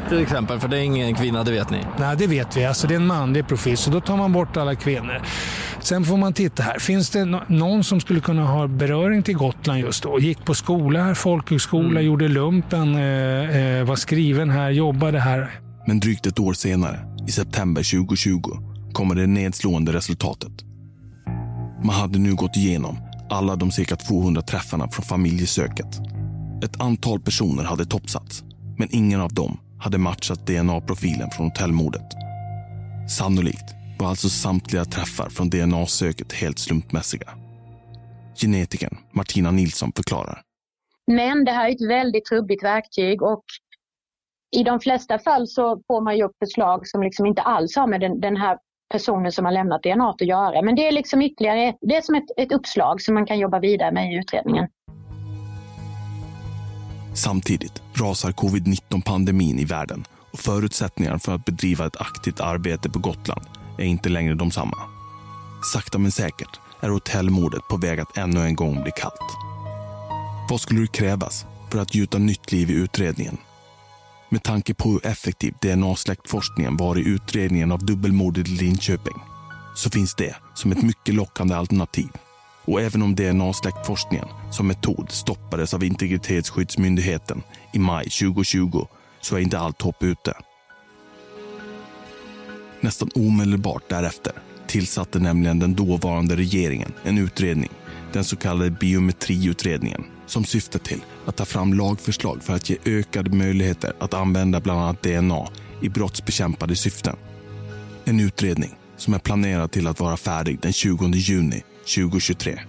Till 0.09 0.21
exempel, 0.21 0.59
för 0.59 0.67
det 0.67 0.77
är 0.77 0.81
ingen 0.81 1.15
kvinna, 1.15 1.43
det 1.43 1.51
vet 1.51 1.69
ni? 1.69 1.79
Nej, 1.99 2.15
det 2.17 2.27
vet 2.27 2.57
vi. 2.57 2.65
Alltså 2.65 2.87
det 2.87 2.93
är 2.93 2.99
en 2.99 3.07
manlig 3.07 3.47
profil, 3.47 3.77
så 3.77 3.89
då 3.89 4.01
tar 4.01 4.17
man 4.17 4.33
bort 4.33 4.57
alla 4.57 4.75
kvinnor. 4.75 5.21
Sen 5.83 6.05
får 6.05 6.17
man 6.17 6.33
titta 6.33 6.63
här. 6.63 6.79
Finns 6.79 7.09
det 7.09 7.25
någon 7.47 7.83
som 7.83 7.99
skulle 7.99 8.19
kunna 8.19 8.45
ha 8.45 8.67
beröring 8.67 9.23
till 9.23 9.35
Gotland 9.35 9.79
just 9.79 10.03
då? 10.03 10.19
Gick 10.19 10.45
på 10.45 10.53
skola 10.53 11.03
här, 11.03 11.13
folkhögskola, 11.13 11.89
mm. 11.89 12.05
gjorde 12.05 12.27
lumpen, 12.27 12.95
eh, 12.95 13.57
eh, 13.57 13.85
var 13.85 13.95
skriven 13.95 14.49
här, 14.49 14.69
jobbade 14.69 15.19
här. 15.19 15.51
Men 15.87 15.99
drygt 15.99 16.25
ett 16.25 16.39
år 16.39 16.53
senare, 16.53 16.99
i 17.27 17.31
september 17.31 18.01
2020, 18.05 18.41
kommer 18.93 19.15
det 19.15 19.27
nedslående 19.27 19.93
resultatet. 19.93 20.51
Man 21.83 21.95
hade 21.95 22.19
nu 22.19 22.35
gått 22.35 22.57
igenom 22.57 22.97
alla 23.29 23.55
de 23.55 23.71
cirka 23.71 23.95
200 23.95 24.41
träffarna 24.41 24.87
från 24.87 25.05
familjesöket. 25.05 25.99
Ett 26.63 26.81
antal 26.81 27.19
personer 27.19 27.63
hade 27.63 27.85
toppsats, 27.85 28.43
men 28.77 28.87
ingen 28.91 29.21
av 29.21 29.33
dem 29.33 29.59
hade 29.79 29.97
matchat 29.97 30.47
DNA-profilen 30.47 31.29
från 31.29 31.45
hotellmordet. 31.45 32.07
Sannolikt 33.09 33.82
var 34.03 34.09
alltså 34.09 34.29
samtliga 34.29 34.85
träffar 34.85 35.29
från 35.29 35.49
DNA-söket 35.49 36.33
helt 36.33 36.59
slumpmässiga. 36.59 37.29
Genetikern 38.41 38.97
Martina 39.11 39.51
Nilsson 39.51 39.91
förklarar. 39.95 40.41
Men 41.07 41.45
det 41.45 41.51
här 41.51 41.69
är 41.69 41.71
ett 41.71 41.89
väldigt 41.89 42.25
trubbigt 42.25 42.63
verktyg 42.63 43.21
och 43.21 43.43
i 44.55 44.63
de 44.63 44.79
flesta 44.79 45.19
fall 45.19 45.47
så 45.47 45.81
får 45.87 46.01
man 46.01 46.17
ju 46.17 46.23
upp 46.23 46.35
förslag 46.39 46.87
som 46.87 47.03
liksom 47.03 47.25
inte 47.25 47.41
alls 47.41 47.75
har 47.75 47.87
med 47.87 48.01
den, 48.01 48.21
den 48.21 48.37
här 48.37 48.57
personen 48.91 49.31
som 49.31 49.45
har 49.45 49.51
lämnat 49.51 49.83
DNA 49.83 50.09
att 50.09 50.21
göra. 50.21 50.61
Men 50.61 50.75
det 50.75 50.87
är 50.87 50.91
liksom 50.91 51.21
ytterligare 51.21 51.75
det 51.81 51.95
är 51.95 52.01
som 52.01 52.15
ett, 52.15 52.31
ett 52.37 52.51
uppslag 52.51 53.01
som 53.01 53.13
man 53.13 53.25
kan 53.25 53.39
jobba 53.39 53.59
vidare 53.59 53.91
med 53.91 54.13
i 54.13 54.17
utredningen. 54.17 54.67
Samtidigt 57.15 57.81
rasar 57.93 58.31
covid-19-pandemin 58.31 59.59
i 59.59 59.65
världen 59.65 60.05
och 60.33 60.39
förutsättningarna 60.39 61.19
för 61.19 61.35
att 61.35 61.45
bedriva 61.45 61.85
ett 61.85 62.01
aktivt 62.01 62.39
arbete 62.39 62.89
på 62.89 62.99
Gotland 62.99 63.62
är 63.77 63.85
inte 63.85 64.09
längre 64.09 64.33
de 64.33 64.51
samma. 64.51 64.77
Sakta 65.73 65.97
men 65.97 66.11
säkert 66.11 66.59
är 66.81 66.89
hotellmordet 66.89 67.67
på 67.69 67.77
väg 67.77 67.99
att 67.99 68.17
ännu 68.17 68.45
en 68.45 68.55
gång 68.55 68.83
bli 68.83 68.91
kallt. 68.95 69.37
Vad 70.49 70.61
skulle 70.61 70.81
det 70.81 70.91
krävas 70.91 71.45
för 71.71 71.79
att 71.79 71.95
gjuta 71.95 72.17
nytt 72.17 72.51
liv 72.51 72.69
i 72.69 72.73
utredningen? 72.73 73.37
Med 74.29 74.43
tanke 74.43 74.73
på 74.73 74.89
hur 74.89 75.07
effektiv 75.07 75.53
DNA-släktforskningen 75.61 76.77
var 76.77 76.97
i 76.97 77.07
utredningen 77.07 77.71
av 77.71 77.85
dubbelmordet 77.85 78.47
i 78.47 78.51
Linköping 78.51 79.15
så 79.75 79.89
finns 79.89 80.15
det 80.15 80.35
som 80.53 80.71
ett 80.71 80.81
mycket 80.81 81.15
lockande 81.15 81.55
alternativ. 81.55 82.09
Och 82.65 82.81
även 82.81 83.01
om 83.01 83.15
DNA-släktforskningen 83.15 84.27
som 84.51 84.67
metod 84.67 85.11
stoppades 85.11 85.73
av 85.73 85.83
Integritetsskyddsmyndigheten 85.83 87.43
i 87.73 87.79
maj 87.79 88.03
2020 88.03 88.87
så 89.21 89.35
är 89.35 89.39
inte 89.39 89.59
allt 89.59 89.81
hopp 89.81 90.03
ute. 90.03 90.33
Nästan 92.83 93.09
omedelbart 93.15 93.89
därefter 93.89 94.33
tillsatte 94.67 95.19
nämligen 95.19 95.59
den 95.59 95.73
dåvarande 95.73 96.35
regeringen 96.35 96.93
en 97.03 97.17
utredning, 97.17 97.69
den 98.13 98.23
så 98.23 98.35
kallade 98.35 98.71
biometriutredningen, 98.71 100.03
som 100.25 100.45
syftar 100.45 100.79
till 100.79 101.01
att 101.25 101.35
ta 101.35 101.45
fram 101.45 101.73
lagförslag 101.73 102.43
för 102.43 102.53
att 102.53 102.69
ge 102.69 102.77
ökade 102.85 103.29
möjligheter 103.29 103.93
att 103.99 104.13
använda 104.13 104.59
bland 104.59 104.79
annat 104.79 105.03
DNA 105.03 105.47
i 105.81 105.89
brottsbekämpande 105.89 106.75
syften. 106.75 107.15
En 108.05 108.19
utredning 108.19 108.75
som 108.97 109.13
är 109.13 109.19
planerad 109.19 109.71
till 109.71 109.87
att 109.87 109.99
vara 109.99 110.17
färdig 110.17 110.59
den 110.61 110.73
20 110.73 111.07
juni 111.07 111.63
2023. 111.95 112.59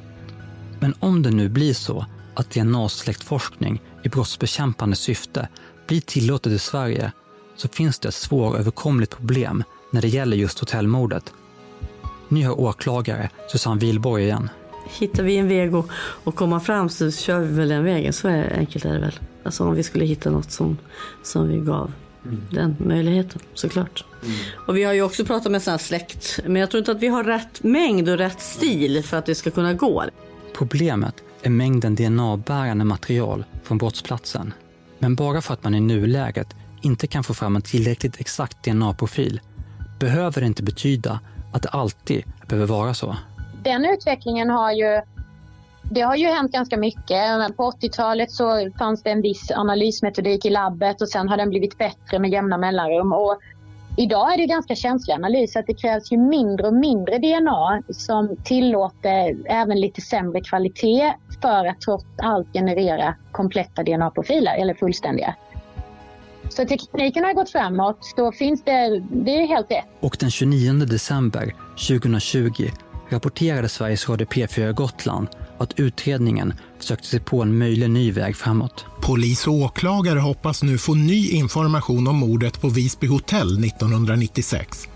Men 0.81 0.95
om 1.01 1.23
det 1.23 1.31
nu 1.31 1.49
blir 1.49 1.75
så 1.75 2.07
att 2.35 2.51
DNA-släktforskning 2.51 3.81
i 4.05 4.09
brottsbekämpande 4.09 4.97
syfte 4.97 5.49
blir 5.87 6.01
tillåtet 6.01 6.53
i 6.53 6.59
Sverige 6.59 7.13
så 7.57 7.69
finns 7.69 7.99
det 7.99 8.09
ett 8.09 8.15
svåröverkomligt 8.15 9.17
problem 9.17 9.65
när 9.95 10.03
det 10.03 10.09
gäller 10.09 10.37
just 10.37 10.59
hotellmordet. 10.59 11.33
Nu 12.29 12.47
har 12.47 12.61
åklagare 12.61 13.31
Susanne 13.49 13.81
Wilborg 13.81 14.25
igen. 14.25 14.51
Hittar 14.99 15.23
vi 15.23 15.37
en 15.37 15.49
väg 15.49 15.75
att, 15.75 15.87
att 16.25 16.35
komma 16.35 16.61
fram 16.61 16.89
så 16.89 17.11
kör 17.11 17.41
vi 17.41 17.55
väl 17.55 17.69
den 17.69 17.85
vägen. 17.85 18.13
Så 18.13 18.29
är, 18.29 18.59
enkelt 18.59 18.85
är 18.85 18.95
det 18.95 19.01
väl. 19.01 19.19
Alltså 19.45 19.65
om 19.65 19.75
vi 19.75 19.83
skulle 19.83 20.05
hitta 20.05 20.31
något 20.31 20.51
som, 20.51 20.79
som 21.23 21.49
vi 21.49 21.59
gav 21.59 21.93
mm. 22.25 22.43
den 22.51 22.77
möjligheten 22.79 23.41
såklart. 23.55 24.05
Mm. 24.23 24.37
Och 24.67 24.77
vi 24.77 24.85
har 24.85 24.93
ju 24.93 25.03
också 25.03 25.25
pratat 25.25 25.53
med 25.53 25.63
här 25.63 25.79
släkt. 25.79 26.41
Men 26.45 26.57
jag 26.57 26.71
tror 26.71 26.79
inte 26.79 26.93
att 26.93 27.03
vi 27.03 27.09
har 27.09 27.25
rätt 27.25 27.63
mängd 27.63 28.09
och 28.09 28.19
rätt 28.19 28.41
stil 28.41 29.03
för 29.05 29.17
att 29.17 29.27
det 29.27 29.35
ska 29.35 29.51
kunna 29.51 29.75
gå. 29.75 30.05
Problemet 30.55 31.15
är 31.43 31.51
mängden 31.51 31.95
DNA-bärande 31.95 32.85
material 32.85 33.45
från 33.63 33.79
brottsplatsen. 33.79 34.53
Men 34.99 35.15
bara 35.15 35.41
för 35.41 35.55
att 35.55 35.65
man 35.65 35.75
i 35.75 35.81
nuläget 35.81 36.49
inte 36.83 37.07
kan 37.07 37.25
få 37.25 37.35
fram 37.35 37.57
en 37.57 37.63
tillräckligt 37.63 38.21
exakt 38.21 38.65
DNA-profil 38.65 39.41
behöver 40.05 40.41
det 40.41 40.47
inte 40.47 40.63
betyda 40.63 41.21
att 41.53 41.63
det 41.63 41.69
alltid 41.69 42.25
behöver 42.49 42.67
vara 42.67 42.95
så. 42.95 43.17
Den 43.65 43.85
utvecklingen 43.85 44.51
har 44.51 44.73
ju 44.73 45.01
det 45.91 46.01
har 46.01 46.17
ju 46.17 46.27
hänt 46.27 46.53
ganska 46.53 46.77
mycket. 46.77 47.57
På 47.57 47.71
80-talet 47.71 48.31
så 48.33 48.71
fanns 48.79 49.03
det 49.03 49.11
en 49.11 49.23
viss 49.23 49.51
analysmetodik 49.51 50.45
i 50.47 50.51
labbet 50.51 51.03
och 51.03 51.09
sen 51.09 51.29
har 51.29 51.37
den 51.37 51.51
blivit 51.51 51.79
bättre 51.79 52.19
med 52.19 52.31
jämna 52.31 52.59
mellanrum. 52.59 53.13
Och 53.13 53.39
idag 53.97 54.33
är 54.33 54.37
det 54.37 54.47
ganska 54.47 54.75
känslig 54.75 55.15
analys 55.15 55.57
att 55.57 55.67
det 55.67 55.75
krävs 55.75 56.13
ju 56.13 56.17
mindre 56.19 56.67
och 56.67 56.75
mindre 56.75 57.19
DNA 57.19 57.83
som 57.89 58.37
tillåter 58.45 59.37
även 59.47 59.81
lite 59.81 60.01
sämre 60.01 60.41
kvalitet 60.41 61.15
för 61.43 61.67
att 61.67 61.81
trots 61.81 62.07
allt 62.17 62.53
generera 62.53 63.15
kompletta 63.33 63.83
DNA-profiler 63.83 64.57
eller 64.57 64.75
fullständiga. 64.75 65.35
Så 66.57 66.65
tekniken 66.65 67.25
har 67.25 67.35
gått 67.35 67.51
framåt. 67.51 68.13
Då 68.17 68.33
finns 68.33 68.63
det, 68.65 69.03
det 69.11 69.31
är 69.31 69.47
helt 69.47 69.71
rätt. 69.71 69.85
Och 70.01 70.17
den 70.21 70.31
29 70.31 70.73
december 70.73 71.55
2020 71.89 72.71
rapporterade 73.09 73.69
Sveriges 73.69 74.09
Radio 74.09 74.27
P4 74.27 74.73
Gotland 74.73 75.29
att 75.59 75.81
utredningen 75.81 76.55
sökte 76.79 77.07
sig 77.07 77.21
på 77.21 77.43
en 77.43 77.59
möjlig 77.59 77.91
ny 77.91 78.13
väg 78.13 78.37
framåt. 78.37 78.85
Polis 79.03 79.47
och 79.47 79.55
åklagare 79.55 80.19
hoppas 80.19 80.63
nu 80.63 80.79
få 80.79 80.95
ny 80.95 81.31
information 81.31 82.09
om 82.09 82.17
mordet 82.17 82.61
på 82.61 82.69
Visby 82.69 83.07
hotell 83.07 83.65
1996. 83.65 84.89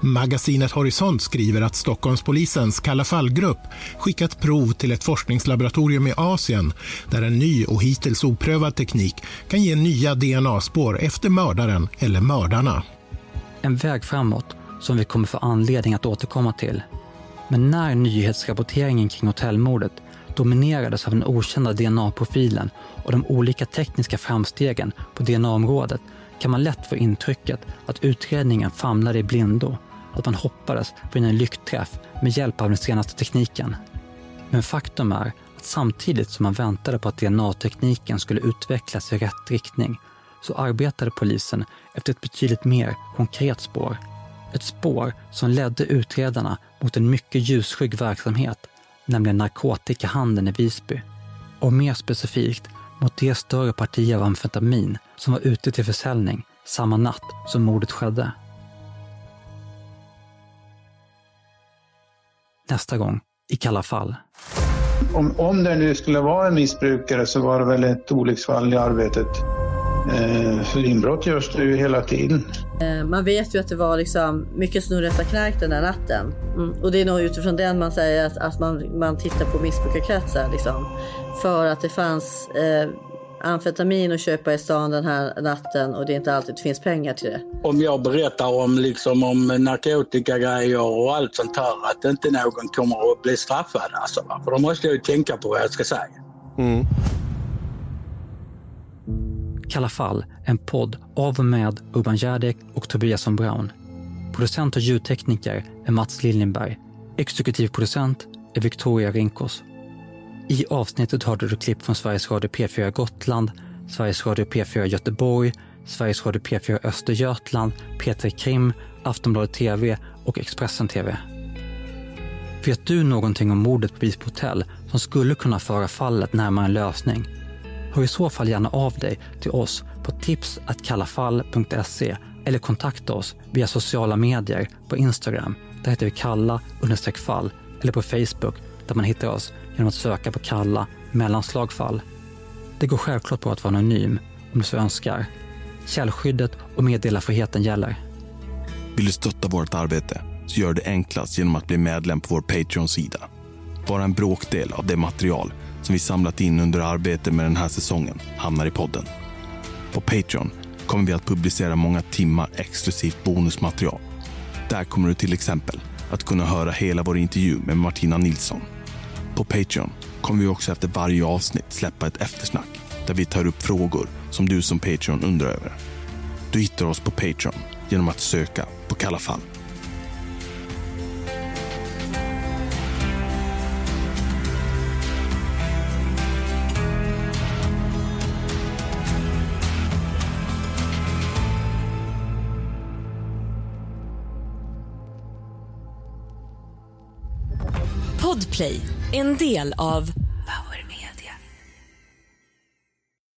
Magasinet 0.00 0.72
Horisont 0.72 1.22
skriver 1.22 1.62
att 1.62 1.74
Stockholmspolisens 1.74 2.80
Kalla 2.80 3.04
fallgrupp 3.04 3.58
skickat 3.98 4.40
prov 4.40 4.72
till 4.72 4.92
ett 4.92 5.04
forskningslaboratorium 5.04 6.06
i 6.06 6.14
Asien 6.16 6.72
där 7.10 7.22
en 7.22 7.38
ny 7.38 7.64
och 7.64 7.82
hittills 7.82 8.24
oprövad 8.24 8.74
teknik 8.74 9.14
kan 9.48 9.62
ge 9.62 9.76
nya 9.76 10.14
DNA-spår 10.14 11.00
efter 11.00 11.28
mördaren 11.28 11.88
eller 11.98 12.20
mördarna. 12.20 12.82
En 13.62 13.76
väg 13.76 14.04
framåt 14.04 14.56
som 14.80 14.96
vi 14.96 15.04
kommer 15.04 15.26
få 15.26 15.38
anledning 15.38 15.94
att 15.94 16.06
återkomma 16.06 16.52
till. 16.52 16.82
Men 17.48 17.70
när 17.70 17.94
nyhetsrapporteringen 17.94 19.08
kring 19.08 19.26
hotellmordet 19.26 19.92
dominerades 20.36 21.06
av 21.06 21.10
den 21.10 21.24
okända 21.24 21.72
DNA-profilen 21.72 22.70
och 23.04 23.12
de 23.12 23.26
olika 23.26 23.66
tekniska 23.66 24.18
framstegen 24.18 24.92
på 25.14 25.22
DNA-området 25.22 26.00
kan 26.40 26.50
man 26.50 26.62
lätt 26.62 26.86
få 26.86 26.96
intrycket 26.96 27.60
att 27.86 28.04
utredningen 28.04 28.70
famlade 28.70 29.18
i 29.18 29.22
blindo 29.22 29.76
att 30.12 30.24
man 30.24 30.34
hoppades 30.34 30.94
på 31.12 31.18
en 31.18 31.36
lyckträff 31.36 31.98
med 32.22 32.36
hjälp 32.36 32.60
av 32.60 32.68
den 32.68 32.76
senaste 32.76 33.14
tekniken. 33.14 33.76
Men 34.50 34.62
faktum 34.62 35.12
är 35.12 35.32
att 35.56 35.64
samtidigt 35.64 36.30
som 36.30 36.42
man 36.42 36.52
väntade 36.52 36.98
på 36.98 37.08
att 37.08 37.18
DNA-tekniken 37.18 38.20
skulle 38.20 38.40
utvecklas 38.40 39.12
i 39.12 39.18
rätt 39.18 39.50
riktning 39.50 39.98
så 40.42 40.54
arbetade 40.54 41.10
polisen 41.10 41.64
efter 41.94 42.12
ett 42.12 42.20
betydligt 42.20 42.64
mer 42.64 42.94
konkret 43.16 43.60
spår. 43.60 43.96
Ett 44.52 44.62
spår 44.62 45.14
som 45.30 45.50
ledde 45.50 45.84
utredarna 45.84 46.58
mot 46.80 46.96
en 46.96 47.10
mycket 47.10 47.48
ljusskygg 47.48 47.94
verksamhet, 47.94 48.66
nämligen 49.06 49.38
narkotikahandeln 49.38 50.48
i 50.48 50.52
Visby. 50.52 51.02
Och 51.60 51.72
mer 51.72 51.94
specifikt 51.94 52.68
mot 53.00 53.16
det 53.16 53.34
större 53.34 53.72
parti 53.72 54.14
av 54.14 54.22
amfetamin 54.22 54.98
som 55.16 55.32
var 55.32 55.40
ute 55.40 55.72
till 55.72 55.84
försäljning 55.84 56.46
samma 56.66 56.96
natt 56.96 57.22
som 57.46 57.62
mordet 57.62 57.92
skedde. 57.92 58.32
Nästa 62.70 62.96
gång 62.96 63.20
i 63.52 63.56
Kalla 63.56 63.82
fall. 63.82 64.16
Om, 65.14 65.34
om 65.36 65.64
det 65.64 65.76
nu 65.76 65.94
skulle 65.94 66.20
vara 66.20 66.46
en 66.48 66.54
missbrukare 66.54 67.26
så 67.26 67.40
var 67.40 67.60
det 67.60 67.66
väl 67.66 67.84
ett 67.84 68.12
olycksfall 68.12 68.74
i 68.74 68.76
arbetet. 68.76 69.26
Eh, 70.08 70.62
för 70.62 70.84
inbrott 70.84 71.26
görs 71.26 71.52
det 71.56 71.62
ju 71.62 71.76
hela 71.76 72.00
tiden. 72.00 72.46
Eh, 72.80 73.04
man 73.04 73.24
vet 73.24 73.54
ju 73.54 73.58
att 73.58 73.68
det 73.68 73.76
var 73.76 73.96
liksom 73.96 74.46
mycket 74.56 74.84
snurreta 74.84 75.24
knark 75.24 75.60
den 75.60 75.70
där 75.70 75.82
natten. 75.82 76.34
Mm. 76.56 76.82
Och 76.82 76.92
det 76.92 77.00
är 77.00 77.04
nog 77.04 77.20
utifrån 77.20 77.56
den 77.56 77.78
man 77.78 77.92
säger 77.92 78.26
att, 78.26 78.36
att 78.36 78.60
man, 78.60 78.98
man 78.98 79.18
tittar 79.18 79.44
på 79.44 79.62
missbrukarkretsar. 79.62 80.48
Liksom. 80.52 80.86
För 81.42 81.66
att 81.66 81.80
det 81.80 81.88
fanns 81.88 82.48
eh, 82.48 82.88
amfetamin 83.40 84.12
att 84.12 84.20
köpa 84.20 84.54
i 84.54 84.58
stan 84.58 84.90
den 84.90 85.04
här 85.04 85.42
natten 85.42 85.94
och 85.94 86.06
det 86.06 86.12
inte 86.12 86.34
alltid 86.34 86.58
finns 86.58 86.80
pengar 86.80 87.14
till 87.14 87.30
det. 87.30 87.40
Om 87.62 87.80
jag 87.80 88.02
berättar 88.02 88.54
om, 88.54 88.78
liksom, 88.78 89.22
om 89.22 89.46
narkotikagrejer 89.46 90.80
och 90.80 91.16
allt 91.16 91.34
sånt 91.34 91.56
här, 91.56 91.90
att 91.90 92.04
inte 92.04 92.30
någon 92.30 92.68
kommer 92.68 93.12
att 93.12 93.22
bli 93.22 93.36
straffad. 93.36 93.90
Alltså, 93.92 94.40
För 94.44 94.50
då 94.50 94.58
måste 94.58 94.86
jag 94.86 94.94
ju 94.94 95.00
tänka 95.00 95.36
på 95.36 95.48
vad 95.48 95.60
jag 95.60 95.70
ska 95.70 95.84
säga. 95.84 96.08
Mm. 96.58 96.86
Kalla 99.68 99.88
fall, 99.88 100.24
en 100.44 100.58
podd 100.58 100.96
av 101.16 101.38
och 101.38 101.44
med 101.44 101.80
Urban 101.94 102.16
Järdek 102.16 102.56
och 102.74 102.88
Tobias 102.88 103.26
Brown. 103.26 103.72
Producent 104.34 104.76
och 104.76 104.82
ljudtekniker 104.82 105.64
är 105.86 105.92
Mats 105.92 106.22
Liljenberg. 106.22 106.78
Exekutiv 107.16 107.68
producent 107.68 108.26
är 108.54 108.60
Victoria 108.60 109.10
Rinkos. 109.10 109.62
I 110.50 110.64
avsnittet 110.70 111.24
hörde 111.24 111.48
du 111.48 111.56
klipp 111.56 111.82
från 111.82 111.94
Sveriges 111.94 112.30
Radio 112.30 112.50
P4 112.50 112.90
Gotland, 112.90 113.50
Sveriges 113.88 114.26
Radio 114.26 114.44
P4 114.44 114.84
Göteborg, 114.84 115.52
Sveriges 115.86 116.26
Radio 116.26 116.40
P4 116.40 116.86
Östergötland, 116.86 117.72
P3 118.00 118.30
Krim, 118.30 118.72
Aftonbladet 119.02 119.52
TV 119.52 119.98
och 120.24 120.38
Expressen 120.38 120.88
TV. 120.88 121.16
Vet 122.64 122.86
du 122.86 123.02
någonting 123.02 123.50
om 123.50 123.58
mordet 123.58 123.92
på 123.92 123.98
Visby 124.00 124.24
hotell 124.24 124.64
som 124.90 125.00
skulle 125.00 125.34
kunna 125.34 125.58
föra 125.58 125.88
fallet 125.88 126.32
närmare 126.32 126.64
en 126.64 126.72
lösning? 126.72 127.28
Hör 127.92 128.02
i 128.02 128.08
så 128.08 128.30
fall 128.30 128.48
gärna 128.48 128.68
av 128.68 128.92
dig 128.92 129.18
till 129.40 129.50
oss 129.50 129.84
på 130.04 130.12
tipsatkallafall.se 130.12 132.16
eller 132.44 132.58
kontakta 132.58 133.12
oss 133.12 133.34
via 133.52 133.66
sociala 133.66 134.16
medier 134.16 134.68
på 134.88 134.96
Instagram. 134.96 135.54
Där 135.84 135.90
heter 135.90 136.06
vi 136.06 136.12
kalla 136.12 136.60
fall 137.14 137.52
eller 137.82 137.92
på 137.92 138.02
Facebook 138.02 138.54
där 138.88 138.94
man 138.94 139.04
hittar 139.04 139.28
oss 139.28 139.52
genom 139.76 139.88
att 139.88 139.94
söka 139.94 140.32
på 140.32 140.38
Kalla 140.38 140.86
mellanslagfall. 141.12 142.02
Det 142.78 142.86
går 142.86 142.96
självklart 142.96 143.40
på 143.40 143.50
att 143.50 143.64
vara 143.64 143.76
anonym 143.76 144.18
om 144.52 144.58
du 144.58 144.64
så 144.64 144.76
önskar. 144.76 145.26
Källskyddet 145.86 146.52
och 146.76 146.84
meddelarfriheten 146.84 147.62
gäller. 147.62 147.96
Vill 148.96 149.06
du 149.06 149.12
stötta 149.12 149.48
vårt 149.48 149.74
arbete 149.74 150.20
så 150.46 150.60
gör 150.60 150.72
det 150.72 150.86
enklast 150.86 151.38
genom 151.38 151.56
att 151.56 151.66
bli 151.66 151.78
medlem 151.78 152.20
på 152.20 152.34
vår 152.34 152.40
Patreon-sida. 152.40 153.18
Bara 153.88 154.04
en 154.04 154.12
bråkdel 154.12 154.72
av 154.72 154.86
det 154.86 154.96
material 154.96 155.52
som 155.82 155.92
vi 155.92 155.98
samlat 155.98 156.40
in 156.40 156.60
under 156.60 156.80
arbetet 156.80 157.32
med 157.34 157.46
den 157.46 157.56
här 157.56 157.68
säsongen 157.68 158.18
hamnar 158.36 158.66
i 158.66 158.70
podden. 158.70 159.04
På 159.92 160.00
Patreon 160.00 160.50
kommer 160.86 161.06
vi 161.06 161.12
att 161.12 161.26
publicera 161.26 161.76
många 161.76 162.02
timmar 162.02 162.50
exklusivt 162.54 163.24
bonusmaterial. 163.24 164.00
Där 164.68 164.84
kommer 164.84 165.08
du 165.08 165.14
till 165.14 165.32
exempel 165.32 165.80
att 166.10 166.24
kunna 166.24 166.44
höra 166.44 166.70
hela 166.70 167.02
vår 167.02 167.18
intervju 167.18 167.58
med 167.58 167.76
Martina 167.76 168.18
Nilsson. 168.18 168.60
På 169.38 169.44
Patreon 169.44 169.90
kommer 170.20 170.42
vi 170.42 170.48
också 170.48 170.72
efter 170.72 170.88
varje 170.88 171.24
avsnitt 171.24 171.72
släppa 171.72 172.06
ett 172.06 172.16
eftersnack 172.16 172.80
där 173.06 173.14
vi 173.14 173.24
tar 173.24 173.46
upp 173.46 173.62
frågor 173.62 174.08
som 174.30 174.48
du 174.48 174.62
som 174.62 174.78
Patreon 174.78 175.24
undrar 175.24 175.46
över. 175.46 175.72
Du 176.52 176.60
hittar 176.60 176.86
oss 176.86 177.00
på 177.00 177.10
Patreon 177.10 177.54
genom 177.88 178.08
att 178.08 178.20
söka 178.20 178.66
på 178.88 178.94
Kalla 178.94 179.18
fall. 179.18 179.40
Podplay, 198.20 198.80
en 199.12 199.36
del 199.36 199.74
av 199.76 200.12